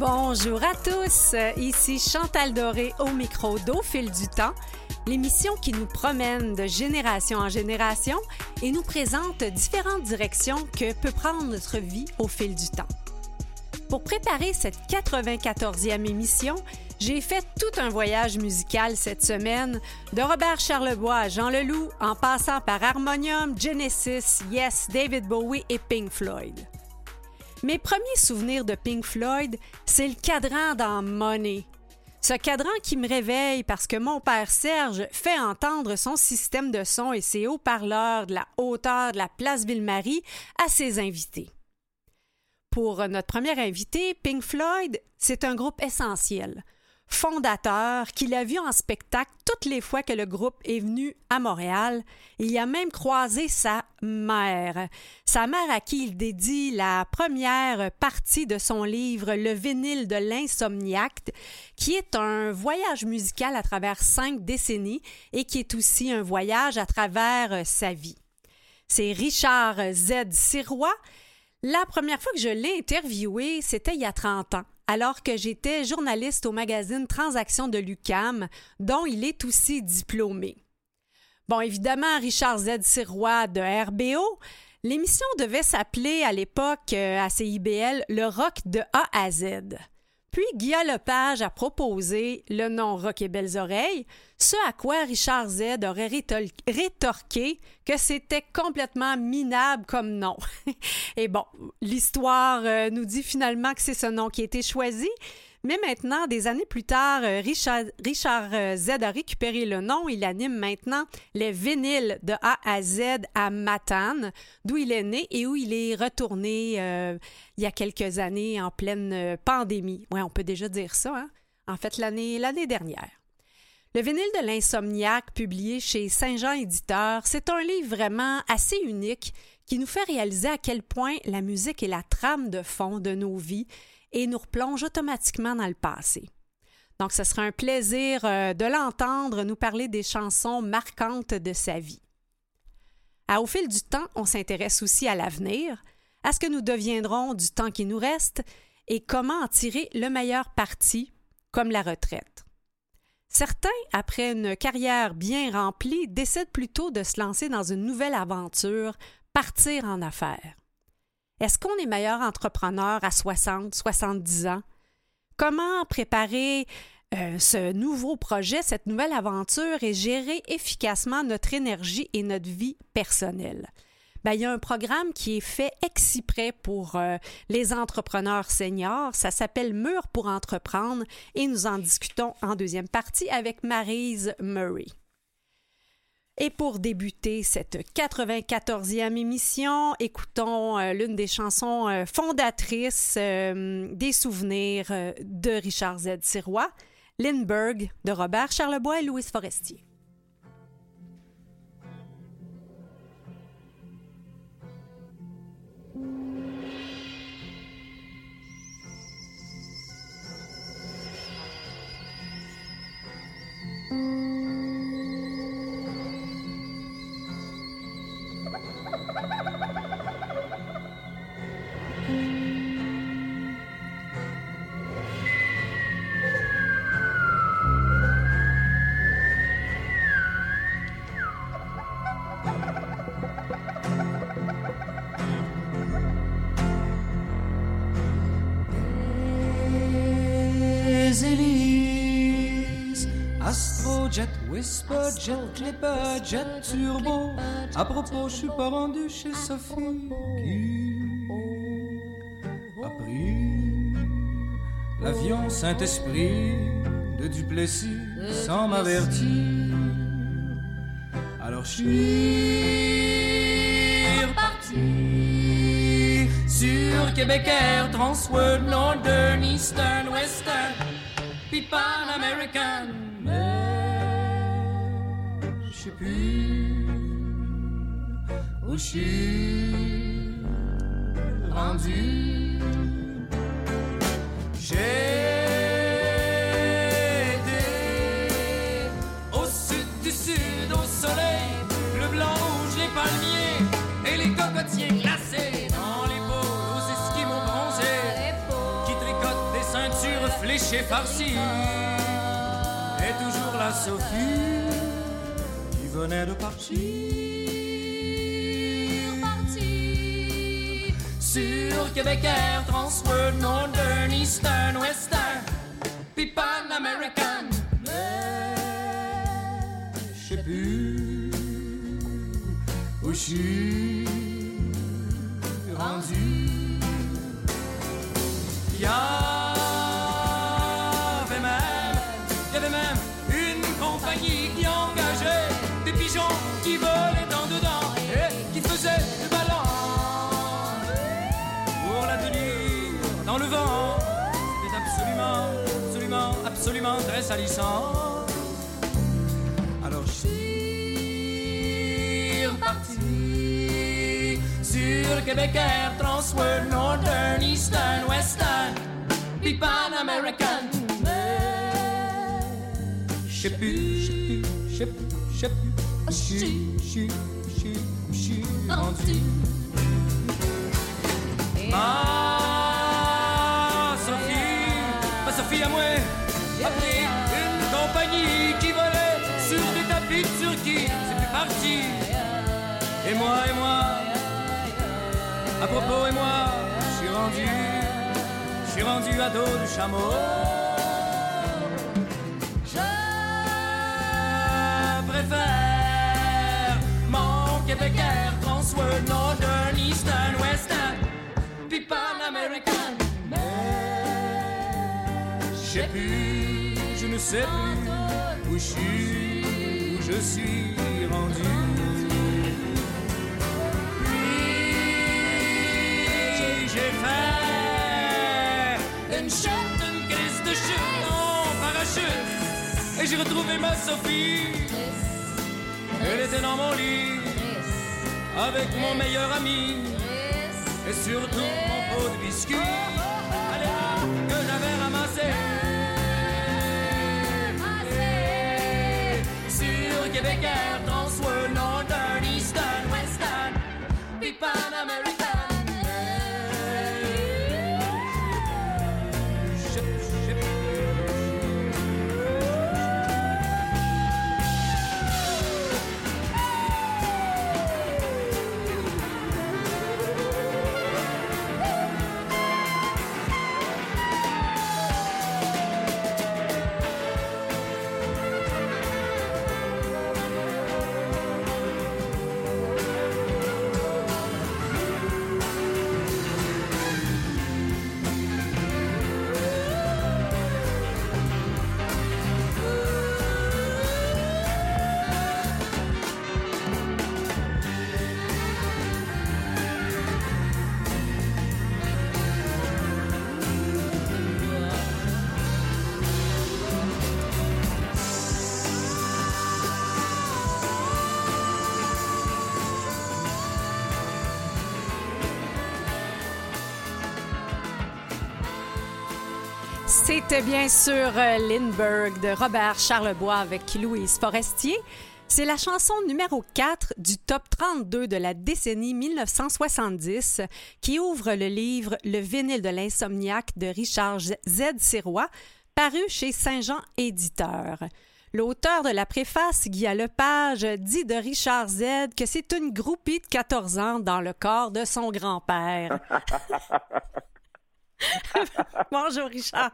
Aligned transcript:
Bonjour 0.00 0.62
à 0.64 0.74
tous, 0.76 1.34
ici 1.58 1.98
Chantal 1.98 2.54
Doré 2.54 2.94
au 3.00 3.10
micro 3.10 3.58
d'Au 3.58 3.82
fil 3.82 4.10
du 4.10 4.28
temps, 4.28 4.54
l'émission 5.06 5.56
qui 5.56 5.72
nous 5.72 5.84
promène 5.84 6.54
de 6.54 6.66
génération 6.66 7.36
en 7.36 7.50
génération 7.50 8.16
et 8.62 8.72
nous 8.72 8.80
présente 8.80 9.44
différentes 9.44 10.04
directions 10.04 10.66
que 10.74 10.94
peut 10.94 11.12
prendre 11.12 11.44
notre 11.44 11.76
vie 11.76 12.06
au 12.18 12.28
fil 12.28 12.54
du 12.54 12.70
temps. 12.70 12.88
Pour 13.90 14.02
préparer 14.02 14.54
cette 14.54 14.78
94e 14.88 16.08
émission, 16.08 16.54
j'ai 16.98 17.20
fait 17.20 17.46
tout 17.60 17.78
un 17.78 17.90
voyage 17.90 18.38
musical 18.38 18.96
cette 18.96 19.22
semaine, 19.22 19.82
de 20.14 20.22
Robert 20.22 20.60
Charlebois 20.60 21.16
à 21.16 21.28
Jean 21.28 21.50
Leloup, 21.50 21.90
en 22.00 22.14
passant 22.14 22.62
par 22.62 22.82
Harmonium, 22.82 23.54
Genesis, 23.54 24.44
Yes, 24.50 24.86
David 24.90 25.28
Bowie 25.28 25.66
et 25.68 25.78
Pink 25.78 26.10
Floyd. 26.10 26.69
Mes 27.62 27.78
premiers 27.78 28.16
souvenirs 28.16 28.64
de 28.64 28.74
Pink 28.74 29.04
Floyd, 29.04 29.58
c'est 29.84 30.08
le 30.08 30.14
cadran 30.14 30.74
dans 30.74 31.02
Money. 31.02 31.66
Ce 32.22 32.32
cadran 32.32 32.70
qui 32.82 32.96
me 32.96 33.06
réveille 33.06 33.64
parce 33.64 33.86
que 33.86 33.96
mon 33.96 34.18
père 34.18 34.50
Serge 34.50 35.06
fait 35.12 35.38
entendre 35.38 35.96
son 35.96 36.16
système 36.16 36.70
de 36.70 36.84
son 36.84 37.12
et 37.12 37.20
ses 37.20 37.46
haut-parleurs 37.46 38.26
de 38.26 38.34
la 38.34 38.46
hauteur 38.56 39.12
de 39.12 39.18
la 39.18 39.28
place 39.28 39.66
Ville-Marie 39.66 40.22
à 40.64 40.68
ses 40.68 40.98
invités. 40.98 41.50
Pour 42.70 43.06
notre 43.08 43.26
premier 43.26 43.58
invité, 43.60 44.14
Pink 44.14 44.42
Floyd, 44.42 44.98
c'est 45.18 45.44
un 45.44 45.54
groupe 45.54 45.82
essentiel 45.82 46.64
fondateur 47.10 48.06
qu'il 48.08 48.34
a 48.34 48.44
vu 48.44 48.58
en 48.58 48.72
spectacle 48.72 49.30
toutes 49.44 49.64
les 49.64 49.80
fois 49.80 50.02
que 50.02 50.12
le 50.12 50.26
groupe 50.26 50.56
est 50.64 50.80
venu 50.80 51.14
à 51.28 51.38
Montréal. 51.38 52.02
Il 52.38 52.56
a 52.56 52.66
même 52.66 52.90
croisé 52.90 53.48
sa 53.48 53.84
mère. 54.00 54.88
Sa 55.26 55.46
mère 55.46 55.70
à 55.70 55.80
qui 55.80 56.04
il 56.04 56.16
dédie 56.16 56.70
la 56.70 57.04
première 57.10 57.90
partie 57.92 58.46
de 58.46 58.58
son 58.58 58.84
livre 58.84 59.34
Le 59.34 59.52
vinyle 59.52 60.08
de 60.08 60.16
l'insomniaque, 60.16 61.30
qui 61.76 61.94
est 61.94 62.14
un 62.14 62.52
voyage 62.52 63.04
musical 63.04 63.56
à 63.56 63.62
travers 63.62 64.02
cinq 64.02 64.44
décennies 64.44 65.02
et 65.32 65.44
qui 65.44 65.58
est 65.58 65.74
aussi 65.74 66.12
un 66.12 66.22
voyage 66.22 66.78
à 66.78 66.86
travers 66.86 67.66
sa 67.66 67.92
vie. 67.92 68.16
C'est 68.88 69.12
Richard 69.12 69.76
Z. 69.92 70.30
Sirois. 70.32 70.94
La 71.62 71.84
première 71.86 72.22
fois 72.22 72.32
que 72.32 72.40
je 72.40 72.48
l'ai 72.48 72.78
interviewé, 72.78 73.60
c'était 73.60 73.94
il 73.94 74.00
y 74.00 74.06
a 74.06 74.12
30 74.12 74.54
ans 74.54 74.64
alors 74.90 75.22
que 75.22 75.36
j'étais 75.36 75.84
journaliste 75.84 76.46
au 76.46 76.52
magazine 76.52 77.06
Transactions 77.06 77.68
de 77.68 77.78
l'UCAM, 77.78 78.48
dont 78.80 79.06
il 79.06 79.22
est 79.22 79.44
aussi 79.44 79.82
diplômé. 79.82 80.64
Bon, 81.48 81.60
évidemment, 81.60 82.18
Richard 82.18 82.58
Z. 82.58 82.80
Sirois 82.82 83.46
de 83.46 83.60
RBO, 83.60 84.40
l'émission 84.82 85.26
devait 85.38 85.62
s'appeler 85.62 86.24
à 86.24 86.32
l'époque 86.32 86.92
euh, 86.92 87.20
à 87.20 87.28
CIBL 87.28 88.04
Le 88.08 88.24
rock 88.26 88.54
de 88.64 88.80
A 88.92 89.04
à 89.12 89.30
Z. 89.30 89.76
Puis 90.30 90.44
Guillaume 90.54 90.86
Lepage 90.86 91.42
a 91.42 91.50
proposé 91.50 92.44
le 92.48 92.68
nom 92.68 92.96
Rock 92.96 93.20
et 93.22 93.28
Belles 93.28 93.58
Oreilles, 93.58 94.06
ce 94.38 94.54
à 94.68 94.72
quoi 94.72 95.04
Richard 95.04 95.48
Z 95.48 95.84
aurait 95.84 96.10
rétorqué 96.68 97.60
que 97.84 97.96
c'était 97.96 98.44
complètement 98.52 99.16
minable 99.16 99.84
comme 99.86 100.10
nom. 100.10 100.36
et 101.16 101.26
bon, 101.26 101.44
l'histoire 101.82 102.62
euh, 102.64 102.90
nous 102.90 103.04
dit 103.04 103.24
finalement 103.24 103.74
que 103.74 103.82
c'est 103.82 103.94
ce 103.94 104.06
nom 104.06 104.28
qui 104.28 104.42
a 104.42 104.44
été 104.44 104.62
choisi, 104.62 105.10
mais 105.62 105.78
maintenant, 105.86 106.26
des 106.26 106.46
années 106.46 106.64
plus 106.64 106.84
tard, 106.84 107.22
euh, 107.22 107.42
Richard, 107.42 108.48
euh, 108.52 108.76
Z 108.76 108.90
a 109.02 109.10
récupéré 109.10 109.66
le 109.66 109.80
nom. 109.80 110.08
Il 110.08 110.24
anime 110.24 110.56
maintenant 110.56 111.04
les 111.34 111.52
vinyles 111.52 112.18
de 112.22 112.32
A 112.40 112.58
à 112.64 112.80
Z 112.80 113.02
à 113.34 113.50
Matane, 113.50 114.32
d'où 114.64 114.78
il 114.78 114.90
est 114.90 115.02
né 115.02 115.26
et 115.30 115.46
où 115.46 115.56
il 115.56 115.74
est 115.74 115.94
retourné 115.94 116.80
euh, 116.80 117.18
il 117.58 117.64
y 117.64 117.66
a 117.66 117.72
quelques 117.72 118.18
années 118.18 118.60
en 118.60 118.70
pleine 118.70 119.36
pandémie. 119.44 120.06
Oui, 120.10 120.22
on 120.22 120.30
peut 120.30 120.44
déjà 120.44 120.68
dire 120.68 120.94
ça, 120.94 121.14
hein? 121.14 121.30
En 121.68 121.76
fait, 121.76 121.98
l'année, 121.98 122.38
l'année 122.38 122.66
dernière. 122.66 123.10
Le 123.94 124.00
vinyle 124.02 124.22
de 124.40 124.46
l'insomniaque, 124.46 125.34
publié 125.34 125.78
chez 125.78 126.08
Saint-Jean 126.08 126.52
Éditeur, 126.52 127.26
c'est 127.26 127.50
un 127.50 127.60
livre 127.60 127.96
vraiment 127.96 128.40
assez 128.48 128.76
unique 128.84 129.34
qui 129.66 129.78
nous 129.78 129.86
fait 129.86 130.04
réaliser 130.04 130.48
à 130.48 130.58
quel 130.58 130.82
point 130.82 131.16
la 131.24 131.42
musique 131.42 131.82
est 131.82 131.88
la 131.88 132.02
trame 132.02 132.50
de 132.50 132.62
fond 132.62 132.98
de 132.98 133.14
nos 133.14 133.36
vies 133.36 133.66
et 134.12 134.26
nous 134.26 134.38
replonge 134.38 134.82
automatiquement 134.82 135.54
dans 135.54 135.66
le 135.66 135.74
passé. 135.74 136.28
Donc, 136.98 137.12
ce 137.12 137.24
sera 137.24 137.42
un 137.42 137.52
plaisir 137.52 138.24
euh, 138.24 138.52
de 138.52 138.66
l'entendre 138.66 139.42
nous 139.42 139.56
parler 139.56 139.88
des 139.88 140.02
chansons 140.02 140.60
marquantes 140.60 141.34
de 141.34 141.52
sa 141.52 141.80
vie. 141.80 142.02
À, 143.26 143.40
au 143.40 143.46
fil 143.46 143.68
du 143.68 143.80
temps, 143.80 144.06
on 144.14 144.26
s'intéresse 144.26 144.82
aussi 144.82 145.08
à 145.08 145.14
l'avenir, 145.14 145.82
à 146.22 146.32
ce 146.32 146.40
que 146.40 146.50
nous 146.50 146.60
deviendrons 146.60 147.32
du 147.34 147.48
temps 147.50 147.70
qui 147.70 147.86
nous 147.86 147.98
reste 147.98 148.42
et 148.86 149.00
comment 149.00 149.40
en 149.40 149.48
tirer 149.48 149.88
le 149.94 150.08
meilleur 150.08 150.50
parti, 150.50 151.14
comme 151.52 151.70
la 151.70 151.82
retraite. 151.82 152.44
Certains, 153.28 153.68
après 153.92 154.32
une 154.32 154.56
carrière 154.56 155.14
bien 155.14 155.52
remplie, 155.52 156.08
décident 156.08 156.50
plutôt 156.52 156.90
de 156.90 157.04
se 157.04 157.20
lancer 157.20 157.48
dans 157.48 157.62
une 157.62 157.84
nouvelle 157.84 158.14
aventure, 158.14 158.94
partir 159.32 159.84
en 159.84 160.02
affaires. 160.02 160.59
Est-ce 161.40 161.58
qu'on 161.58 161.74
est 161.78 161.86
meilleur 161.86 162.20
entrepreneur 162.20 163.02
à 163.02 163.10
60, 163.10 163.74
70 163.74 164.46
ans? 164.46 164.62
Comment 165.38 165.86
préparer 165.88 166.66
euh, 167.14 167.38
ce 167.38 167.72
nouveau 167.72 168.16
projet, 168.16 168.60
cette 168.60 168.84
nouvelle 168.84 169.12
aventure 169.12 169.82
et 169.82 169.94
gérer 169.94 170.42
efficacement 170.48 171.24
notre 171.24 171.54
énergie 171.54 172.10
et 172.12 172.22
notre 172.22 172.48
vie 172.48 172.76
personnelle? 172.92 173.70
Ben, 174.22 174.34
il 174.34 174.40
y 174.40 174.44
a 174.44 174.52
un 174.52 174.58
programme 174.58 175.14
qui 175.14 175.38
est 175.38 175.40
fait 175.40 175.72
exprès 175.82 176.52
pour 176.52 176.96
euh, 176.96 177.16
les 177.48 177.72
entrepreneurs 177.72 178.50
seniors. 178.50 179.14
Ça 179.14 179.30
s'appelle 179.30 179.72
Mur 179.72 180.08
pour 180.08 180.26
entreprendre 180.26 181.04
et 181.34 181.46
nous 181.46 181.66
en 181.66 181.78
discutons 181.78 182.34
en 182.42 182.54
deuxième 182.54 182.88
partie 182.88 183.30
avec 183.30 183.64
Marise 183.64 184.34
Murray. 184.40 184.84
Et 186.42 186.48
pour 186.48 186.78
débuter 186.78 187.42
cette 187.42 187.76
94e 187.94 189.14
émission, 189.18 189.94
écoutons 190.00 190.78
euh, 190.78 190.94
l'une 190.94 191.14
des 191.14 191.26
chansons 191.26 191.86
euh, 191.86 192.06
fondatrices 192.06 193.16
euh, 193.18 193.88
des 193.92 194.12
souvenirs 194.12 194.86
de 195.20 195.50
Richard 195.62 195.98
Z. 195.98 196.20
Sirois, 196.22 196.70
Lindbergh 197.18 197.90
de 198.06 198.12
Robert 198.12 198.52
Charlebois 198.52 199.00
et 199.00 199.04
Louis 199.04 199.22
Forestier. 199.22 199.84
Jet, 244.70 245.34
Clipper, 245.56 246.22
Jet, 246.24 246.60
Turbo. 246.62 247.32
À 247.74 247.84
propos, 247.84 248.28
je 248.28 248.34
suis 248.36 248.46
pas 248.56 248.68
rendu 248.68 249.08
chez 249.08 249.34
Sophie 249.34 250.08
qui 250.44 251.26
a 252.84 252.90
pris 252.90 253.94
l'avion 255.02 255.50
Saint-Esprit 255.50 256.54
de 257.18 257.26
Duplessis 257.26 257.98
sans 258.46 258.68
m'avertir. 258.68 259.74
Alors 261.42 261.64
je 261.64 261.70
suis 261.70 261.84
reparti 264.24 264.78
sur 266.48 267.12
Québec 267.14 267.48
Air, 267.48 267.90
Transworld, 267.90 268.68
Northern, 268.68 269.42
Eastern, 269.42 270.10
Western, 270.10 270.74
puis 271.50 271.62
Pan 271.62 272.06
American 272.14 273.09
plus 276.00 276.86
où 278.66 278.72
je 278.72 278.78
suis 278.78 279.74
rendu. 281.50 282.58
J'ai 284.58 284.76
au 289.32 289.44
sud 289.44 289.86
du 290.02 290.10
sud, 290.10 290.72
au 290.72 290.84
soleil, 290.86 291.50
le 292.00 292.08
blanc, 292.08 292.34
rouge, 292.34 292.76
les 292.78 292.90
palmiers 292.96 293.60
et 294.06 294.16
les 294.16 294.30
cocotiers 294.34 294.88
glacés 295.02 295.68
dans 295.68 296.06
les 296.10 296.20
beaux 296.28 296.80
esquimaux 296.96 297.42
bronzés 297.44 298.32
qui 298.86 298.94
tricotent 299.02 299.52
des 299.52 299.66
ceintures 299.74 300.46
léché 300.46 300.78
farci. 300.84 301.34
Et 303.00 303.12
toujours 303.22 303.58
la 303.58 303.72
Sophie 303.72 304.89
venait 305.90 306.26
de 306.26 306.34
partir. 306.34 306.78
Partir 309.20 310.94
sur 311.18 311.92
Québec 311.92 312.20
Air, 312.24 312.64
Transworld, 312.66 313.40
Northern, 313.40 314.12
Eastern, 314.12 314.76
Western, 314.76 315.42
puis 316.14 316.26
Pan 316.26 316.70
American. 316.70 317.46
Mais 317.86 318.54
je 320.14 320.34
sais 320.34 320.42
plus 320.42 321.30
où 323.02 323.12
je 323.12 323.18
suis 323.18 324.04
rendu. 325.76 326.40
Absolument 346.80 347.02
très 347.06 347.22
salissant. 347.22 348.24
Alors 349.84 350.02
je 350.06 350.12
suis 350.12 351.66
reparti 352.46 354.38
sur 354.62 355.24
Québec 355.24 355.50
Air, 355.54 355.92
Transworld, 355.98 356.70
Northern, 356.70 357.42
Eastern, 357.42 358.04
Western, 358.08 358.74
puis 359.40 359.54
Pan 359.54 359.92
American. 360.00 360.70
Je 363.28 363.48
sais 363.48 363.50
plus, 363.50 364.00
je 364.00 364.06
sais 364.06 364.12
plus, 364.12 364.44
je 364.70 364.76
sais 364.76 364.86
plus, 364.86 365.06
je 365.32 365.38
sais 365.38 365.48
plus, 365.48 365.72
je 366.08 366.12
suis, 366.12 366.66
je 366.78 366.82
suis, 366.82 367.08
je 368.12 368.18
suis, 368.18 368.44
rendu. 368.68 369.20
Ma 371.70 372.19
qui 378.60 378.72
volait 378.72 379.18
sur 379.48 379.64
des 379.76 379.86
tapis 379.88 380.22
de 380.22 380.28
Turquie. 380.42 380.86
C'est 381.06 381.16
plus 381.16 381.32
parti. 381.32 381.76
Et 383.08 383.14
moi, 383.14 383.36
et 383.48 383.54
moi, 383.58 383.80
à 385.62 385.66
propos, 385.66 386.06
et 386.06 386.12
moi, 386.12 386.46
je 386.80 386.90
suis 386.98 387.08
rendu, 387.14 387.48
je 388.66 388.70
suis 388.70 388.82
rendu 388.82 389.20
à 389.20 389.30
dos 389.30 389.58
du 389.62 389.68
chameau. 389.74 390.12
Je 392.64 392.78
préfère 395.08 396.78
mon 397.08 397.60
Québec 397.66 397.92
Air, 397.98 398.32
Transworld, 398.42 399.08
Northern, 399.08 399.76
Eastern, 399.76 400.34
Western, 400.40 400.96
puis 401.68 401.80
Pan 401.80 402.20
American. 402.28 402.94
Mais 403.28 403.36
je 405.52 405.80
sais 405.80 405.88
plus, 405.88 406.39
sais 407.20 407.42
plus 407.42 408.50
où 408.50 408.54
je 408.54 408.58
suis, 408.58 409.44
où 409.94 410.02
je 410.02 410.18
suis 410.20 411.06
rendu. 411.12 411.50
Puis 416.34 416.68
j'ai 416.72 416.90
fait 417.02 417.18
une 419.18 419.30
chute, 419.30 419.80
une 419.88 420.02
crise 420.08 420.40
de 420.44 420.54
chute 420.54 421.04
en 421.10 421.14
parachute. 421.60 422.28
Et 423.00 423.04
j'ai 423.06 423.16
retrouvé 423.16 423.58
ma 423.58 423.74
Sophie. 423.76 424.46
Elle 426.02 426.20
était 426.20 426.40
dans 426.40 426.56
mon 426.56 426.72
lit 426.72 427.20
avec 428.38 428.68
mon 428.80 428.94
meilleur 428.94 429.30
ami 429.32 429.76
et 430.88 430.94
surtout 430.94 431.50
mon 431.68 431.80
pot 431.94 432.08
de 432.08 432.16
biscuits 432.26 432.99
bien 510.50 510.68
sûr 510.68 511.12
euh, 511.16 511.38
Lindbergh 511.48 512.20
de 512.20 512.30
Robert 512.30 512.76
Charlebois 512.76 513.36
avec 513.36 513.72
Louise 513.76 514.18
Forestier. 514.18 514.76
C'est 515.28 515.44
la 515.44 515.56
chanson 515.56 515.94
numéro 516.08 516.44
4 516.54 516.94
du 516.96 517.18
top 517.18 517.44
32 517.56 518.08
de 518.08 518.16
la 518.16 518.34
décennie 518.34 518.92
1970 518.92 520.40
qui 520.80 520.98
ouvre 520.98 521.34
le 521.34 521.46
livre 521.46 521.96
Le 522.02 522.18
vinyle 522.18 522.62
de 522.62 522.68
l'insomniaque 522.68 523.50
de 523.56 523.68
Richard 523.68 524.18
Z. 524.18 524.34
Sirois, 524.78 525.28
paru 525.76 526.00
chez 526.08 526.32
Saint-Jean 526.32 526.80
Éditeur. 526.96 527.78
L'auteur 528.32 528.82
de 528.82 528.90
la 528.90 529.06
préface, 529.06 529.68
Guy 529.68 529.86
Lepage, 529.94 530.66
dit 530.80 531.04
de 531.04 531.14
Richard 531.14 531.68
Z 531.68 532.12
que 532.16 532.26
c'est 532.26 532.52
une 532.52 532.72
groupie 532.72 533.20
de 533.20 533.26
14 533.26 533.78
ans 533.78 534.00
dans 534.00 534.20
le 534.20 534.32
corps 534.32 534.72
de 534.72 534.84
son 534.84 535.12
grand-père. 535.12 536.00
Bonjour 538.90 539.26
Richard. 539.26 539.70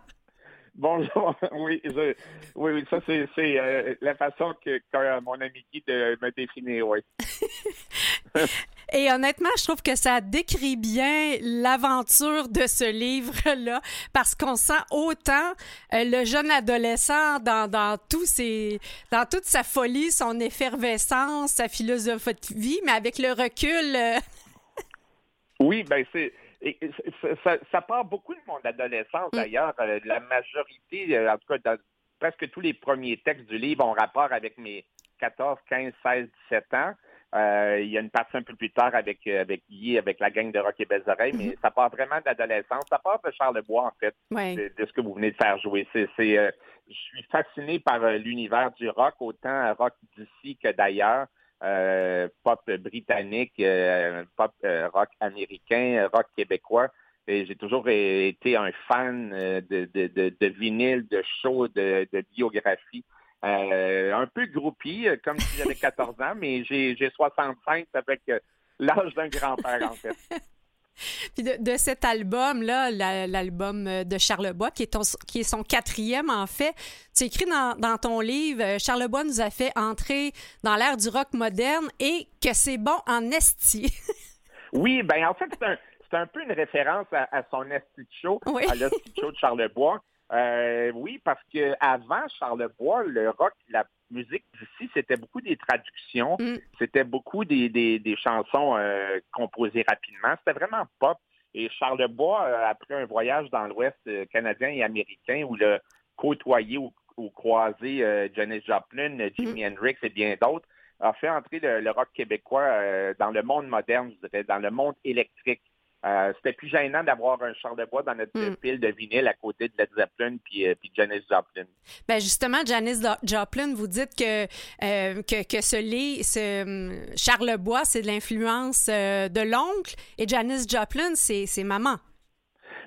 Bonjour. 0.76 1.34
Oui, 1.52 1.80
je- 1.84 2.14
oui, 2.54 2.72
oui, 2.72 2.84
ça 2.90 2.98
c'est 3.06 3.26
euh, 3.58 3.94
la 4.00 4.14
façon 4.14 4.54
que, 4.64 4.78
que 4.92 5.20
mon 5.20 5.40
ami 5.40 5.64
Guy 5.72 5.82
de 5.86 6.18
me 6.20 6.30
définir, 6.32 6.86
oui. 6.88 7.00
Et 8.92 9.10
honnêtement, 9.10 9.48
je 9.58 9.64
trouve 9.64 9.82
que 9.82 9.96
ça 9.96 10.20
décrit 10.20 10.76
bien 10.76 11.38
l'aventure 11.40 12.48
de 12.48 12.66
ce 12.66 12.84
livre-là, 12.90 13.80
parce 14.12 14.34
qu'on 14.34 14.54
sent 14.56 14.74
autant 14.92 15.52
euh, 15.94 16.04
le 16.04 16.24
jeune 16.24 16.50
adolescent 16.50 17.40
dans, 17.40 17.68
dans, 17.68 17.96
tous 18.08 18.26
ses, 18.26 18.78
dans 19.10 19.26
toute 19.26 19.44
sa 19.44 19.62
folie, 19.64 20.12
son 20.12 20.38
effervescence, 20.38 21.52
sa 21.52 21.68
philosophie 21.68 22.34
de 22.34 22.60
vie, 22.60 22.80
mais 22.84 22.92
avec 22.92 23.18
le 23.18 23.30
recul. 23.32 23.96
euh, 23.96 24.18
Oui, 25.60 25.82
ben 25.84 26.04
c'est 26.12 26.32
et- 26.68 26.90
ça, 27.22 27.28
ça- 27.44 27.58
ça 27.70 27.80
part 27.82 28.04
beaucoup 28.04 28.34
de 28.34 28.40
mon 28.46 28.58
adolescence 28.64 29.30
d'ailleurs. 29.32 29.74
Euh, 29.80 30.00
La 30.04 30.20
majorité, 30.20 31.16
euh, 31.16 31.32
en 31.32 31.38
tout 31.38 31.46
cas, 31.48 31.58
dans 31.58 31.78
presque 32.18 32.50
tous 32.50 32.60
les 32.60 32.72
premiers 32.74 33.18
textes 33.18 33.46
du 33.46 33.58
livre 33.58 33.84
ont 33.84 33.92
rapport 33.92 34.32
avec 34.32 34.56
mes 34.58 34.84
14, 35.18 35.58
15, 35.68 35.92
16, 36.02 36.28
17 36.50 36.74
ans. 36.74 36.92
Euh, 37.34 37.80
il 37.80 37.88
y 37.88 37.98
a 37.98 38.00
une 38.00 38.10
partie 38.10 38.36
un 38.36 38.42
peu 38.42 38.54
plus 38.54 38.70
tard 38.70 38.94
avec, 38.94 39.26
avec 39.26 39.62
Guy, 39.68 39.98
avec 39.98 40.20
la 40.20 40.30
gang 40.30 40.50
de 40.52 40.58
Rock 40.58 40.76
et 40.78 40.84
Belles 40.86 41.02
Oreilles, 41.06 41.34
mais 41.36 41.56
ça 41.60 41.70
part 41.70 41.90
vraiment 41.90 42.16
de 42.18 42.22
l'adolescence. 42.24 42.84
Ça 42.88 42.98
part 42.98 43.20
de 43.22 43.30
Charles 43.32 43.60
Bois, 43.62 43.84
en 43.86 43.92
fait. 44.00 44.14
ouais. 44.30 44.54
de, 44.54 44.72
de 44.76 44.86
ce 44.86 44.92
que 44.92 45.00
vous 45.00 45.12
venez 45.14 45.32
de 45.32 45.36
faire 45.36 45.58
jouer. 45.58 45.86
C'est, 45.92 46.08
euh, 46.38 46.50
je 46.88 46.94
suis 46.94 47.22
fasciné 47.24 47.80
par 47.80 47.98
l'univers 48.12 48.70
du 48.72 48.88
rock, 48.88 49.14
autant 49.20 49.74
rock 49.74 49.94
d'ici 50.16 50.56
que 50.56 50.70
d'ailleurs, 50.72 51.26
euh, 51.62 52.28
pop 52.42 52.60
britannique, 52.70 53.54
euh, 53.60 54.24
pop 54.36 54.52
euh, 54.64 54.88
rock 54.92 55.08
américain, 55.20 56.08
rock 56.12 56.26
québécois. 56.36 56.88
J'ai 57.28 57.56
toujours 57.56 57.88
été 57.88 58.56
un 58.56 58.70
fan 58.86 59.30
de, 59.30 59.90
de, 59.92 60.06
de, 60.06 60.46
vinyle, 60.46 61.08
de 61.08 61.22
show, 61.42 61.66
de, 61.66 62.06
de 62.12 62.24
biographie. 62.32 63.04
un 63.42 64.26
peu 64.32 64.46
groupie, 64.46 65.08
comme 65.24 65.36
si 65.40 65.58
j'avais 65.58 65.74
14 65.74 66.20
ans, 66.20 66.34
mais 66.36 66.62
j'ai 66.62 67.10
65, 67.10 67.86
ça 67.92 68.02
fait 68.02 68.20
que 68.24 68.40
l'âge 68.78 69.12
d'un 69.14 69.26
grand-père, 69.26 69.90
en 69.90 69.94
fait. 69.94 70.14
Puis 71.34 71.44
de, 71.44 71.76
cet 71.76 72.04
album-là, 72.04 72.90
l'album 73.26 73.86
euh, 73.86 74.04
de 74.04 74.18
Charlebois, 74.18 74.70
qui 74.70 74.84
est, 74.84 75.24
qui 75.26 75.40
est 75.40 75.48
son 75.48 75.62
quatrième 75.62 76.30
en 76.30 76.46
fait, 76.46 76.74
tu 77.16 77.24
écris 77.24 77.44
dans, 77.46 77.76
dans, 77.78 77.98
ton 77.98 78.20
livre, 78.20 78.62
euh, 78.62 78.78
Charlebois 78.78 79.24
nous 79.24 79.40
a 79.40 79.50
fait 79.50 79.72
entrer 79.76 80.32
dans 80.62 80.76
l'ère 80.76 80.96
du 80.96 81.08
rock 81.08 81.32
moderne 81.32 81.88
et 82.00 82.28
que 82.42 82.52
c'est 82.52 82.78
bon 82.78 82.98
en 83.06 83.30
esti. 83.30 83.92
oui, 84.72 85.02
ben 85.02 85.26
en 85.26 85.34
fait, 85.34 85.46
c'est 85.58 86.16
un, 86.16 86.22
un, 86.22 86.26
peu 86.26 86.42
une 86.42 86.52
référence 86.52 87.06
à, 87.12 87.42
son 87.50 87.64
esti 87.70 88.06
show, 88.22 88.40
à 88.46 88.74
l'esti 88.74 89.12
show 89.18 89.30
de 89.30 89.36
Charlebois. 89.36 90.00
Euh, 90.32 90.90
oui, 90.94 91.20
parce 91.24 91.40
que 91.52 91.74
avant 91.78 92.26
Charlebois, 92.38 93.04
le 93.04 93.30
rock, 93.30 93.52
la 93.68 93.84
musique 94.10 94.44
d'ici, 94.58 94.90
c'était 94.94 95.16
beaucoup 95.16 95.40
des 95.40 95.56
traductions, 95.56 96.36
mm. 96.38 96.58
c'était 96.78 97.04
beaucoup 97.04 97.44
des, 97.44 97.68
des, 97.68 98.16
chansons 98.16 98.76
euh, 98.76 99.18
composées 99.32 99.84
rapidement. 99.86 100.34
C'était 100.38 100.58
vraiment 100.58 100.84
pop. 100.98 101.18
Et 101.54 101.70
Charlebois, 101.70 102.44
euh, 102.44 102.66
après 102.68 102.94
un 102.94 103.06
voyage 103.06 103.48
dans 103.50 103.66
l'Ouest 103.66 103.98
canadien 104.30 104.68
et 104.68 104.82
américain, 104.82 105.44
où 105.48 105.56
le 105.56 105.78
côtoyé 106.16 106.78
ou, 106.78 106.92
croisé 107.34 108.30
Janis 108.34 108.60
Joplin, 108.66 109.16
Jimi 109.38 109.64
mm. 109.64 109.66
Hendrix 109.66 109.96
et 110.02 110.10
bien 110.10 110.36
d'autres, 110.40 110.68
a 111.00 111.12
fait 111.14 111.30
entrer 111.30 111.60
le 111.60 111.90
rock 111.90 112.08
québécois 112.14 113.14
dans 113.18 113.30
le 113.30 113.42
monde 113.42 113.68
moderne, 113.68 114.12
je 114.12 114.28
dirais, 114.28 114.44
dans 114.44 114.58
le 114.58 114.70
monde 114.70 114.94
électrique. 115.04 115.62
Euh, 116.04 116.32
c'était 116.36 116.52
plus 116.52 116.68
gênant 116.68 117.02
d'avoir 117.02 117.42
un 117.42 117.52
char 117.54 117.74
de 117.74 117.84
bois 117.84 118.02
dans 118.02 118.14
notre 118.14 118.38
hmm. 118.38 118.56
pile 118.56 118.78
de 118.78 118.88
vinyle 118.88 119.26
à 119.26 119.34
côté 119.34 119.68
de 119.68 119.72
Led 119.78 119.88
Zeppelin 119.96 120.36
puis, 120.44 120.68
euh, 120.68 120.74
puis 120.74 120.92
Janis 120.94 121.24
Joplin. 121.28 121.64
Ben 122.06 122.20
justement, 122.20 122.58
Janis 122.64 123.02
Joplin, 123.24 123.74
vous 123.74 123.88
dites 123.88 124.14
que, 124.14 124.44
euh, 124.44 125.22
que, 125.22 125.42
que, 125.42 125.60
ce, 125.62 125.76
lit, 125.76 126.22
ce 126.22 126.62
hum, 126.62 127.16
Charles 127.16 127.56
Bois, 127.58 127.84
c'est 127.84 128.02
de 128.02 128.06
l'influence 128.06 128.88
de 128.88 129.50
l'oncle 129.50 129.96
et 130.18 130.28
Janis 130.28 130.66
Joplin, 130.68 131.14
c'est 131.14 131.64
maman. 131.64 131.96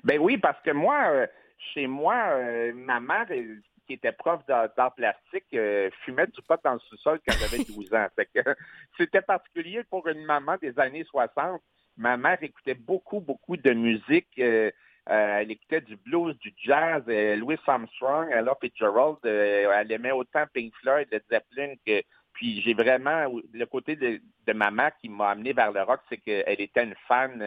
Ben 0.04 0.18
oui, 0.18 0.38
parce 0.38 0.60
que 0.62 0.70
moi, 0.70 1.26
chez 1.74 1.86
moi, 1.86 2.38
ma 2.72 3.00
mère, 3.00 3.26
qui 3.86 3.94
était 3.94 4.12
prof 4.12 4.40
d'art 4.46 4.94
plastique, 4.94 5.44
fumait 6.04 6.28
du 6.28 6.40
pot 6.48 6.58
dans 6.64 6.74
le 6.74 6.78
sous-sol 6.88 7.20
quand 7.26 7.34
j'avais 7.38 7.64
12 7.68 7.92
ans. 7.92 8.06
C'était 8.96 9.20
particulier 9.20 9.82
pour 9.90 10.08
une 10.08 10.24
maman 10.24 10.56
des 10.62 10.78
années 10.78 11.04
60 11.04 11.60
ma 12.00 12.16
mère 12.16 12.42
écoutait 12.42 12.74
beaucoup, 12.74 13.20
beaucoup 13.20 13.56
de 13.56 13.72
musique. 13.72 14.28
Euh, 14.38 14.70
euh, 15.08 15.38
elle 15.40 15.50
écoutait 15.50 15.82
du 15.82 15.96
blues, 15.96 16.36
du 16.38 16.52
jazz, 16.64 17.02
euh, 17.08 17.36
Louis 17.36 17.58
Armstrong, 17.66 18.30
Ella 18.32 18.56
Fitzgerald. 18.60 19.18
elle 19.24 19.92
aimait 19.92 20.12
autant 20.12 20.44
Pink 20.52 20.72
Floyd, 20.80 21.08
Led 21.12 21.22
Zeppelin 21.30 21.74
que. 21.86 22.02
Puis 22.32 22.62
j'ai 22.62 22.74
vraiment 22.74 23.26
le 23.52 23.66
côté 23.66 23.96
de, 23.96 24.20
ma 24.52 24.70
mère 24.70 24.92
qui 25.00 25.08
m'a 25.08 25.30
amené 25.30 25.52
vers 25.52 25.72
le 25.72 25.82
rock, 25.82 26.00
c'est 26.08 26.16
qu'elle 26.16 26.60
était 26.60 26.84
une 26.84 26.94
fan 27.08 27.44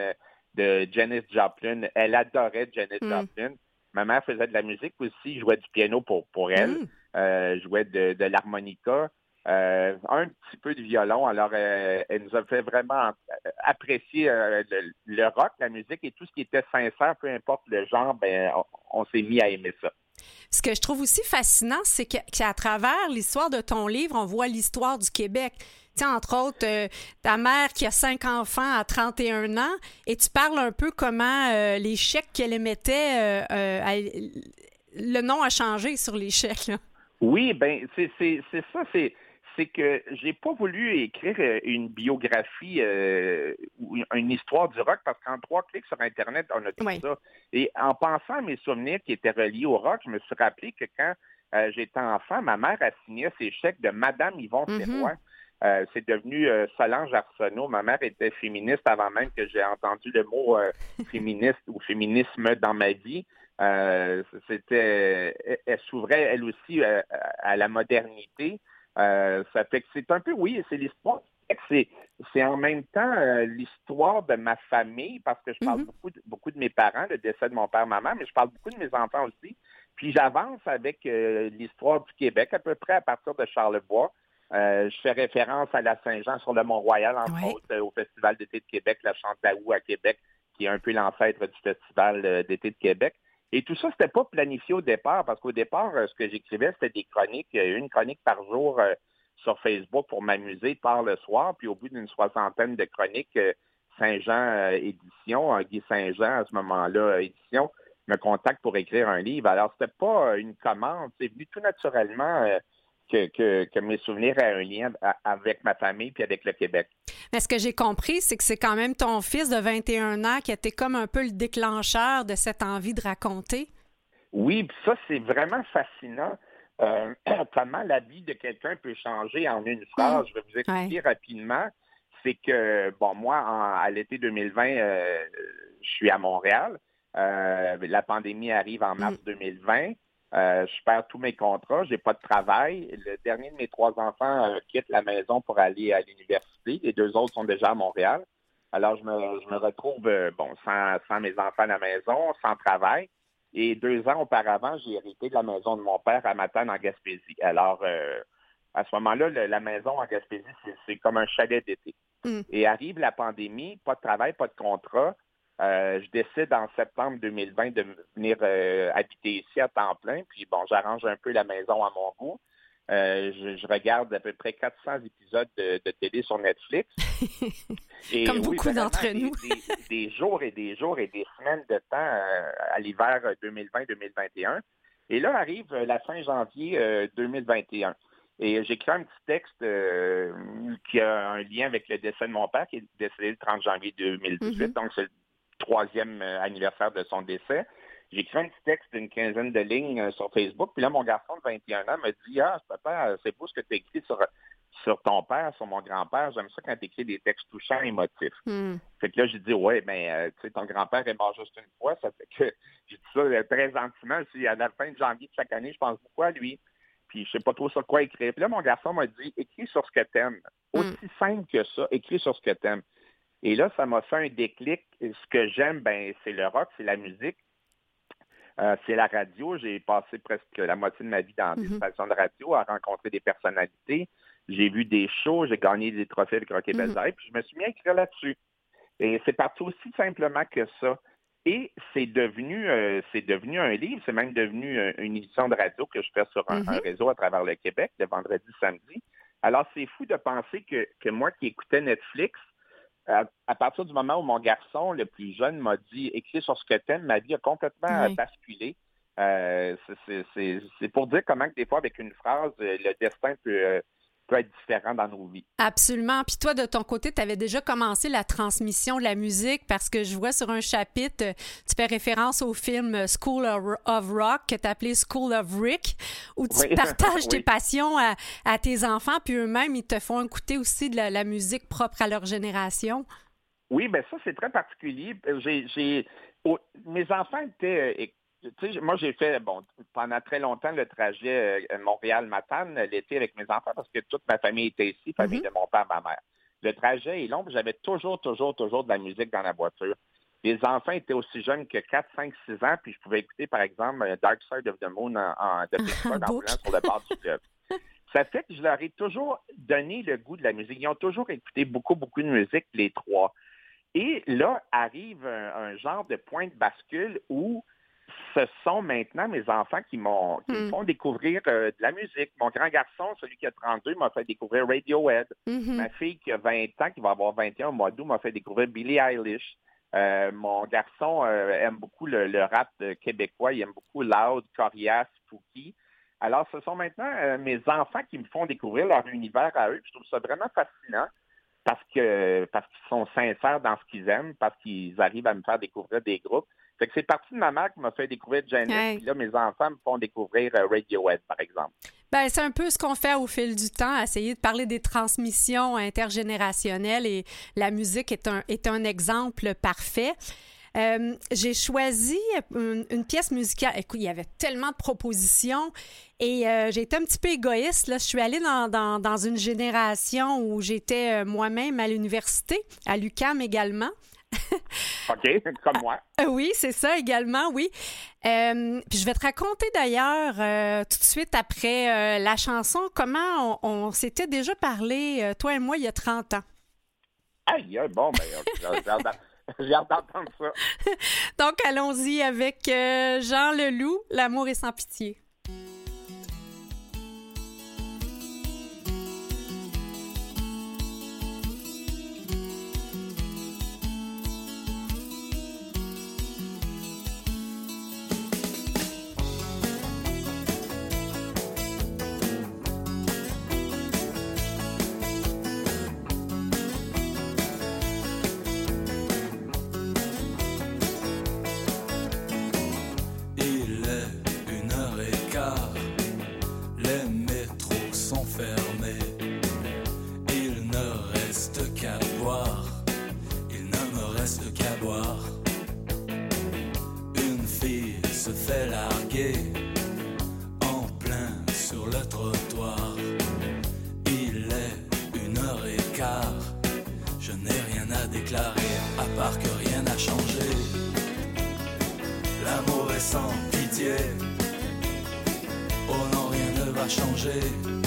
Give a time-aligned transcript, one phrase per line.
[0.56, 1.84] de Janis Joplin.
[1.96, 3.10] Elle adorait Janis mm.
[3.10, 3.54] Joplin.
[3.94, 7.60] Ma mère faisait de la musique aussi, jouait du piano pour, pour elle, mm.
[7.62, 9.10] jouait de, de l'harmonica.
[9.46, 11.28] Euh, un petit peu de violon.
[11.28, 13.12] Alors, euh, elle nous a fait vraiment
[13.66, 14.64] apprécier euh,
[15.06, 18.54] le, rock, la musique et tout ce qui était sincère, peu importe le genre, ben,
[18.92, 19.92] on, s'est mis à aimer ça.
[20.50, 24.48] Ce que je trouve aussi fascinant, c'est qu'à travers l'histoire de ton livre, on voit
[24.48, 25.52] l'histoire du Québec.
[25.98, 26.66] Tu entre autres,
[27.22, 29.76] ta mère qui a cinq enfants à 31 ans,
[30.08, 33.46] et tu parles un peu comment les chèques qu'elle émettait,
[34.96, 36.72] le nom a changé sur les chèques.
[37.20, 38.10] Oui, ben c'est
[38.72, 39.14] ça, c'est
[39.56, 45.00] c'est que j'ai pas voulu écrire euh, une biographie euh, ou une histoire du rock
[45.06, 47.18] parce qu'en trois clics sur Internet, on a tout ça.
[47.52, 50.72] Et en pensant à mes souvenirs qui étaient reliés au rock, je me suis rappelé
[50.72, 51.14] que quand
[51.56, 55.08] euh, j'étais enfant, ma mère a signé ses chèques de Madame Yvon mm
[55.94, 56.46] c'est devenu
[56.76, 57.70] Solange Arsenault.
[57.70, 60.58] Ma mère était féministe avant même que j'ai entendu le mot
[61.10, 63.26] féministe ou féminisme dans ma vie.
[64.50, 65.34] c'était,
[65.66, 68.60] elle s'ouvrait elle aussi à la modernité.
[68.98, 71.22] Euh, ça fait que c'est un peu, oui, c'est l'histoire.
[71.68, 71.88] C'est,
[72.32, 75.86] c'est en même temps euh, l'histoire de ma famille, parce que je parle mm-hmm.
[75.86, 78.50] beaucoup, de, beaucoup de mes parents, le décès de mon père, maman, mais je parle
[78.50, 79.56] beaucoup de mes enfants aussi.
[79.96, 84.12] Puis j'avance avec euh, l'histoire du Québec, à peu près à partir de Charlevoix.
[84.52, 88.66] je fais référence à la Saint-Jean sur le Mont-Royal, entre autres, au Festival d'été de
[88.66, 90.18] Québec, la Chantaou à Québec,
[90.56, 93.14] qui est un peu l'ancêtre du Festival d'été de Québec.
[93.56, 96.74] Et tout ça, c'était pas planifié au départ, parce qu'au départ, euh, ce que j'écrivais,
[96.74, 98.96] c'était des chroniques, euh, une chronique par jour euh,
[99.36, 101.56] sur Facebook pour m'amuser par le soir.
[101.60, 103.38] Puis au bout d'une soixantaine de chroniques,
[104.00, 107.70] Saint-Jean Édition, Guy Saint-Jean, à ce moment-là, Édition,
[108.08, 109.48] me contacte pour écrire un livre.
[109.48, 112.48] Alors, c'était pas une commande, c'est venu tout naturellement
[113.12, 114.92] que, mes souvenirs aient un lien
[115.24, 116.88] avec ma famille puis avec le Québec.
[117.32, 120.40] Mais ce que j'ai compris, c'est que c'est quand même ton fils de 21 ans
[120.44, 123.68] qui était comme un peu le déclencheur de cette envie de raconter.
[124.32, 126.38] Oui, ça, c'est vraiment fascinant.
[126.82, 127.14] Euh,
[127.54, 130.26] comment la vie de quelqu'un peut changer en une phrase.
[130.30, 131.68] Je vais vous expliquer rapidement.
[132.24, 135.26] C'est que, bon, moi, à l'été 2020, euh,
[135.82, 136.80] je suis à Montréal.
[137.16, 139.94] Euh, la pandémie arrive en mars 2020.
[140.34, 142.90] Euh, je perds tous mes contrats, j'ai pas de travail.
[143.06, 146.80] Le dernier de mes trois enfants euh, quitte la maison pour aller à l'université.
[146.82, 148.26] Les deux autres sont déjà à Montréal.
[148.72, 153.10] Alors, je me, retrouve, euh, bon, sans, mes enfants à la maison, sans travail.
[153.54, 156.78] Et deux ans auparavant, j'ai hérité de la maison de mon père à Matane, en
[156.78, 157.38] Gaspésie.
[157.44, 157.84] Alors,
[158.74, 160.44] à ce moment-là, la maison en Gaspésie,
[160.88, 161.94] c'est comme un chalet d'été.
[162.26, 162.42] Mm.
[162.50, 165.16] Et arrive la pandémie, pas de travail, pas de contrat.
[165.62, 170.24] Euh, je décide en septembre 2020 de venir euh, habiter ici à temps plein.
[170.30, 172.40] Puis bon, j'arrange un peu la maison à mon goût.
[172.92, 176.90] Euh, je, regarde à peu près 400 épisodes de, télé sur Netflix.
[178.12, 179.32] Et, Comme beaucoup d'entre nous.
[179.90, 182.20] des, jours et des jours et des semaines de temps
[182.76, 184.60] à l'hiver 2020-2021.
[185.10, 187.96] Et là arrive la fin janvier 2021.
[188.40, 189.64] Et j'écris un petit texte
[190.90, 193.64] qui a un lien avec le décès de mon père qui est décédé le 30
[193.64, 194.42] janvier 2018.
[194.42, 194.74] Mm-hmm.
[194.74, 195.08] Donc, c'est
[195.60, 197.66] troisième anniversaire de son décès.
[198.12, 200.72] J'ai écrit un petit texte d'une quinzaine de lignes sur Facebook.
[200.76, 203.62] Puis là, mon garçon de 21 ans me dit Ah, papa, c'est beau ce que
[203.62, 204.20] tu as écrit sur,
[204.84, 206.32] sur ton père, sur mon grand-père.
[206.34, 208.34] J'aime ça quand tu écris des textes touchants, émotifs.
[208.46, 208.76] Hmm.
[209.02, 211.72] Fait que là, j'ai dit Ouais, ben, tu sais, ton grand-père est mort juste une
[211.80, 211.96] fois.
[212.02, 212.56] Ça fait que
[212.88, 214.22] j'ai dit ça très gentiment.
[214.48, 216.60] À la fin de janvier de chaque année, je pense beaucoup à lui
[217.14, 218.34] puis je sais pas trop sur quoi écrire.
[218.34, 220.40] Puis là, mon garçon m'a dit, écris sur ce que t'aimes.
[220.74, 222.82] Aussi simple que ça, écris sur ce que t'aimes.
[223.44, 224.82] Et là, ça m'a fait un déclic.
[225.02, 227.38] Ce que j'aime, ben, c'est le rock, c'est la musique.
[228.60, 229.58] Euh, c'est la radio.
[229.58, 231.78] J'ai passé presque la moitié de ma vie dans des Mhm.
[231.78, 234.08] stations de radio à rencontrer des personnalités.
[234.48, 237.58] J'ai vu des shows, j'ai gagné des trophées de Rock et puis je me suis
[237.58, 238.38] mis à écrire là-dessus.
[239.00, 241.00] Et c'est parti aussi simplement que ça.
[241.46, 245.56] Et c'est devenu, euh, c'est devenu un livre, c'est même devenu euh, une émission de
[245.56, 246.70] radio que je fais sur un, Mhm.
[246.70, 249.02] un réseau à travers le Québec, le vendredi, samedi.
[249.42, 252.40] Alors, c'est fou de penser que, que moi qui écoutais Netflix,
[253.08, 256.58] à, à partir du moment où mon garçon, le plus jeune, m'a dit écris sur
[256.58, 258.16] ce que t'aimes, ma vie a complètement euh, Oui.
[258.16, 258.76] basculé.
[259.20, 259.76] Euh,
[260.08, 263.82] c'est- pour dire comment que des fois, avec une phrase, euh, le destin peut, euh,
[264.28, 265.44] peut être différent dans nos vies.
[265.58, 266.24] Absolument.
[266.26, 269.90] Puis toi, de ton côté, tu avais déjà commencé la transmission de la musique parce
[269.90, 271.34] que je vois sur un chapitre, euh,
[271.68, 275.98] tu fais référence au film School of Rock que tu appelé School of Rick,
[276.38, 276.76] où tu Oui.
[276.76, 278.16] partages tes passions à,
[278.46, 282.02] à tes enfants, puis eux-mêmes, ils te font écouter aussi de la, la musique propre
[282.02, 283.06] à leur génération.
[283.70, 285.16] Oui, ben ça, c'est très particulier.
[285.40, 286.08] J'ai, j'ai,
[286.46, 288.06] au- mes enfants étaient, euh,
[288.58, 293.36] tu sais, moi, j'ai fait, bon, pendant très longtemps, le trajet euh, Montréal-Matane l'été avec
[293.36, 295.46] mes enfants parce que toute ma famille était ici, famille Mhm.
[295.46, 296.20] de mon père, ma mère.
[296.62, 299.96] Le trajet est long, puis j'avais toujours, toujours, toujours de la musique dans la voiture.
[300.44, 303.62] Les enfants étaient aussi jeunes que 4, 5, 6 ans, puis je pouvais écouter, par
[303.62, 306.82] exemple, euh, Dark Side of the Moon en, en, de Floyd en roulant sur le
[306.82, 307.40] bord du fleuve.
[308.12, 310.78] Ça fait que je leur ai toujours donné le goût de la musique.
[310.80, 313.34] Ils ont toujours écouté beaucoup, beaucoup de musique, les trois.
[313.96, 317.64] Et là arrive un, un genre de point de bascule où
[318.34, 320.70] ce sont maintenant mes enfants qui m'ont qui me Hmm.
[320.70, 322.32] font découvrir euh, de la musique.
[322.40, 325.28] Mon grand garçon, celui qui a 32, m'a fait découvrir Radiohead.
[325.48, 325.76] Mhm.
[325.78, 328.32] Ma fille qui a 20 ans, qui va avoir 21 au mois d'août, m'a fait
[328.32, 329.56] découvrir Billie Eilish.
[329.96, 332.70] Euh, mon garçon euh, aime beaucoup le, le rap
[333.02, 333.54] québécois.
[333.54, 335.76] Il aime beaucoup Loud, Corias, Fouki.
[336.20, 339.82] Alors, ce sont maintenant mes enfants qui me font découvrir leur univers à eux.
[339.86, 341.08] Je trouve ça vraiment fascinant
[341.66, 345.42] parce que parce qu'ils sont sincères dans ce qu'ils aiment, parce qu'ils arrivent à me
[345.42, 346.48] faire découvrir des groupes.
[346.80, 348.96] Fait que c'est parti de ma mère qui m'a fait découvrir Janet, Ouais.
[348.98, 351.72] puis là, mes enfants me font découvrir euh, Radiohead, par exemple.
[352.12, 354.80] Ben, c'est un peu ce qu'on fait au fil du temps, essayer de parler des
[354.80, 360.14] transmissions intergénérationnelles et la musique est un, est un exemple parfait.
[360.76, 362.18] Euh, j'ai choisi
[362.56, 363.74] une, une pièce musicale.
[363.78, 365.72] Écoute, il y avait tellement de propositions
[366.20, 367.88] et euh, j'ai été un petit peu égoïste.
[367.88, 368.00] Là.
[368.00, 372.98] Je suis allée dans, dans, dans une génération où j'étais euh, moi-même à l'université, à
[372.98, 373.90] l'UCAM également.
[375.10, 375.44] OK?
[375.64, 376.00] Comme moi.
[376.22, 377.70] Euh, oui, c'est ça également, oui.
[378.26, 382.80] Euh, puis je vais te raconter d'ailleurs euh, tout de suite après euh, la chanson
[382.96, 386.44] comment on, on s'était déjà parlé, toi et moi, il y a 30 ans.
[387.46, 388.24] Aïe, bon, ben,
[389.60, 390.52] j'ai hâte d'entendre ça.
[391.38, 395.23] Donc allons-y avec Jean Leloup, L'amour est sans pitié.
[456.94, 457.83] Changer.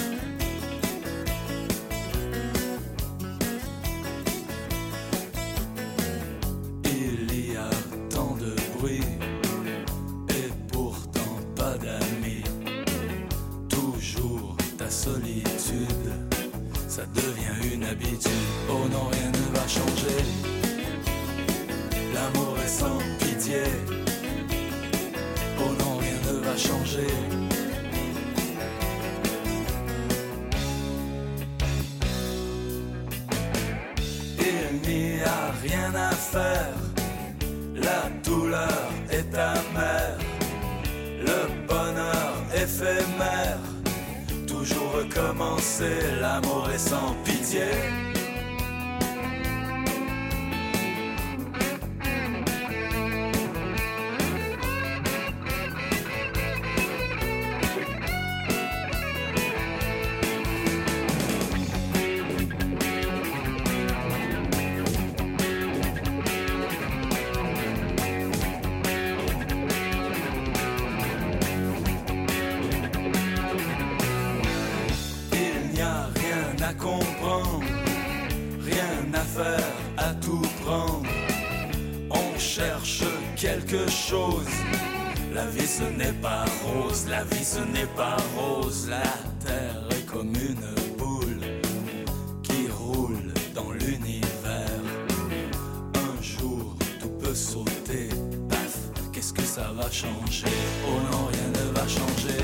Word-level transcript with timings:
Changer 99.91 100.47
Oh 100.87 101.01
non, 101.11 101.27
rien 101.27 101.49
ne 101.49 101.73
va 101.73 101.87
changer. 101.87 102.43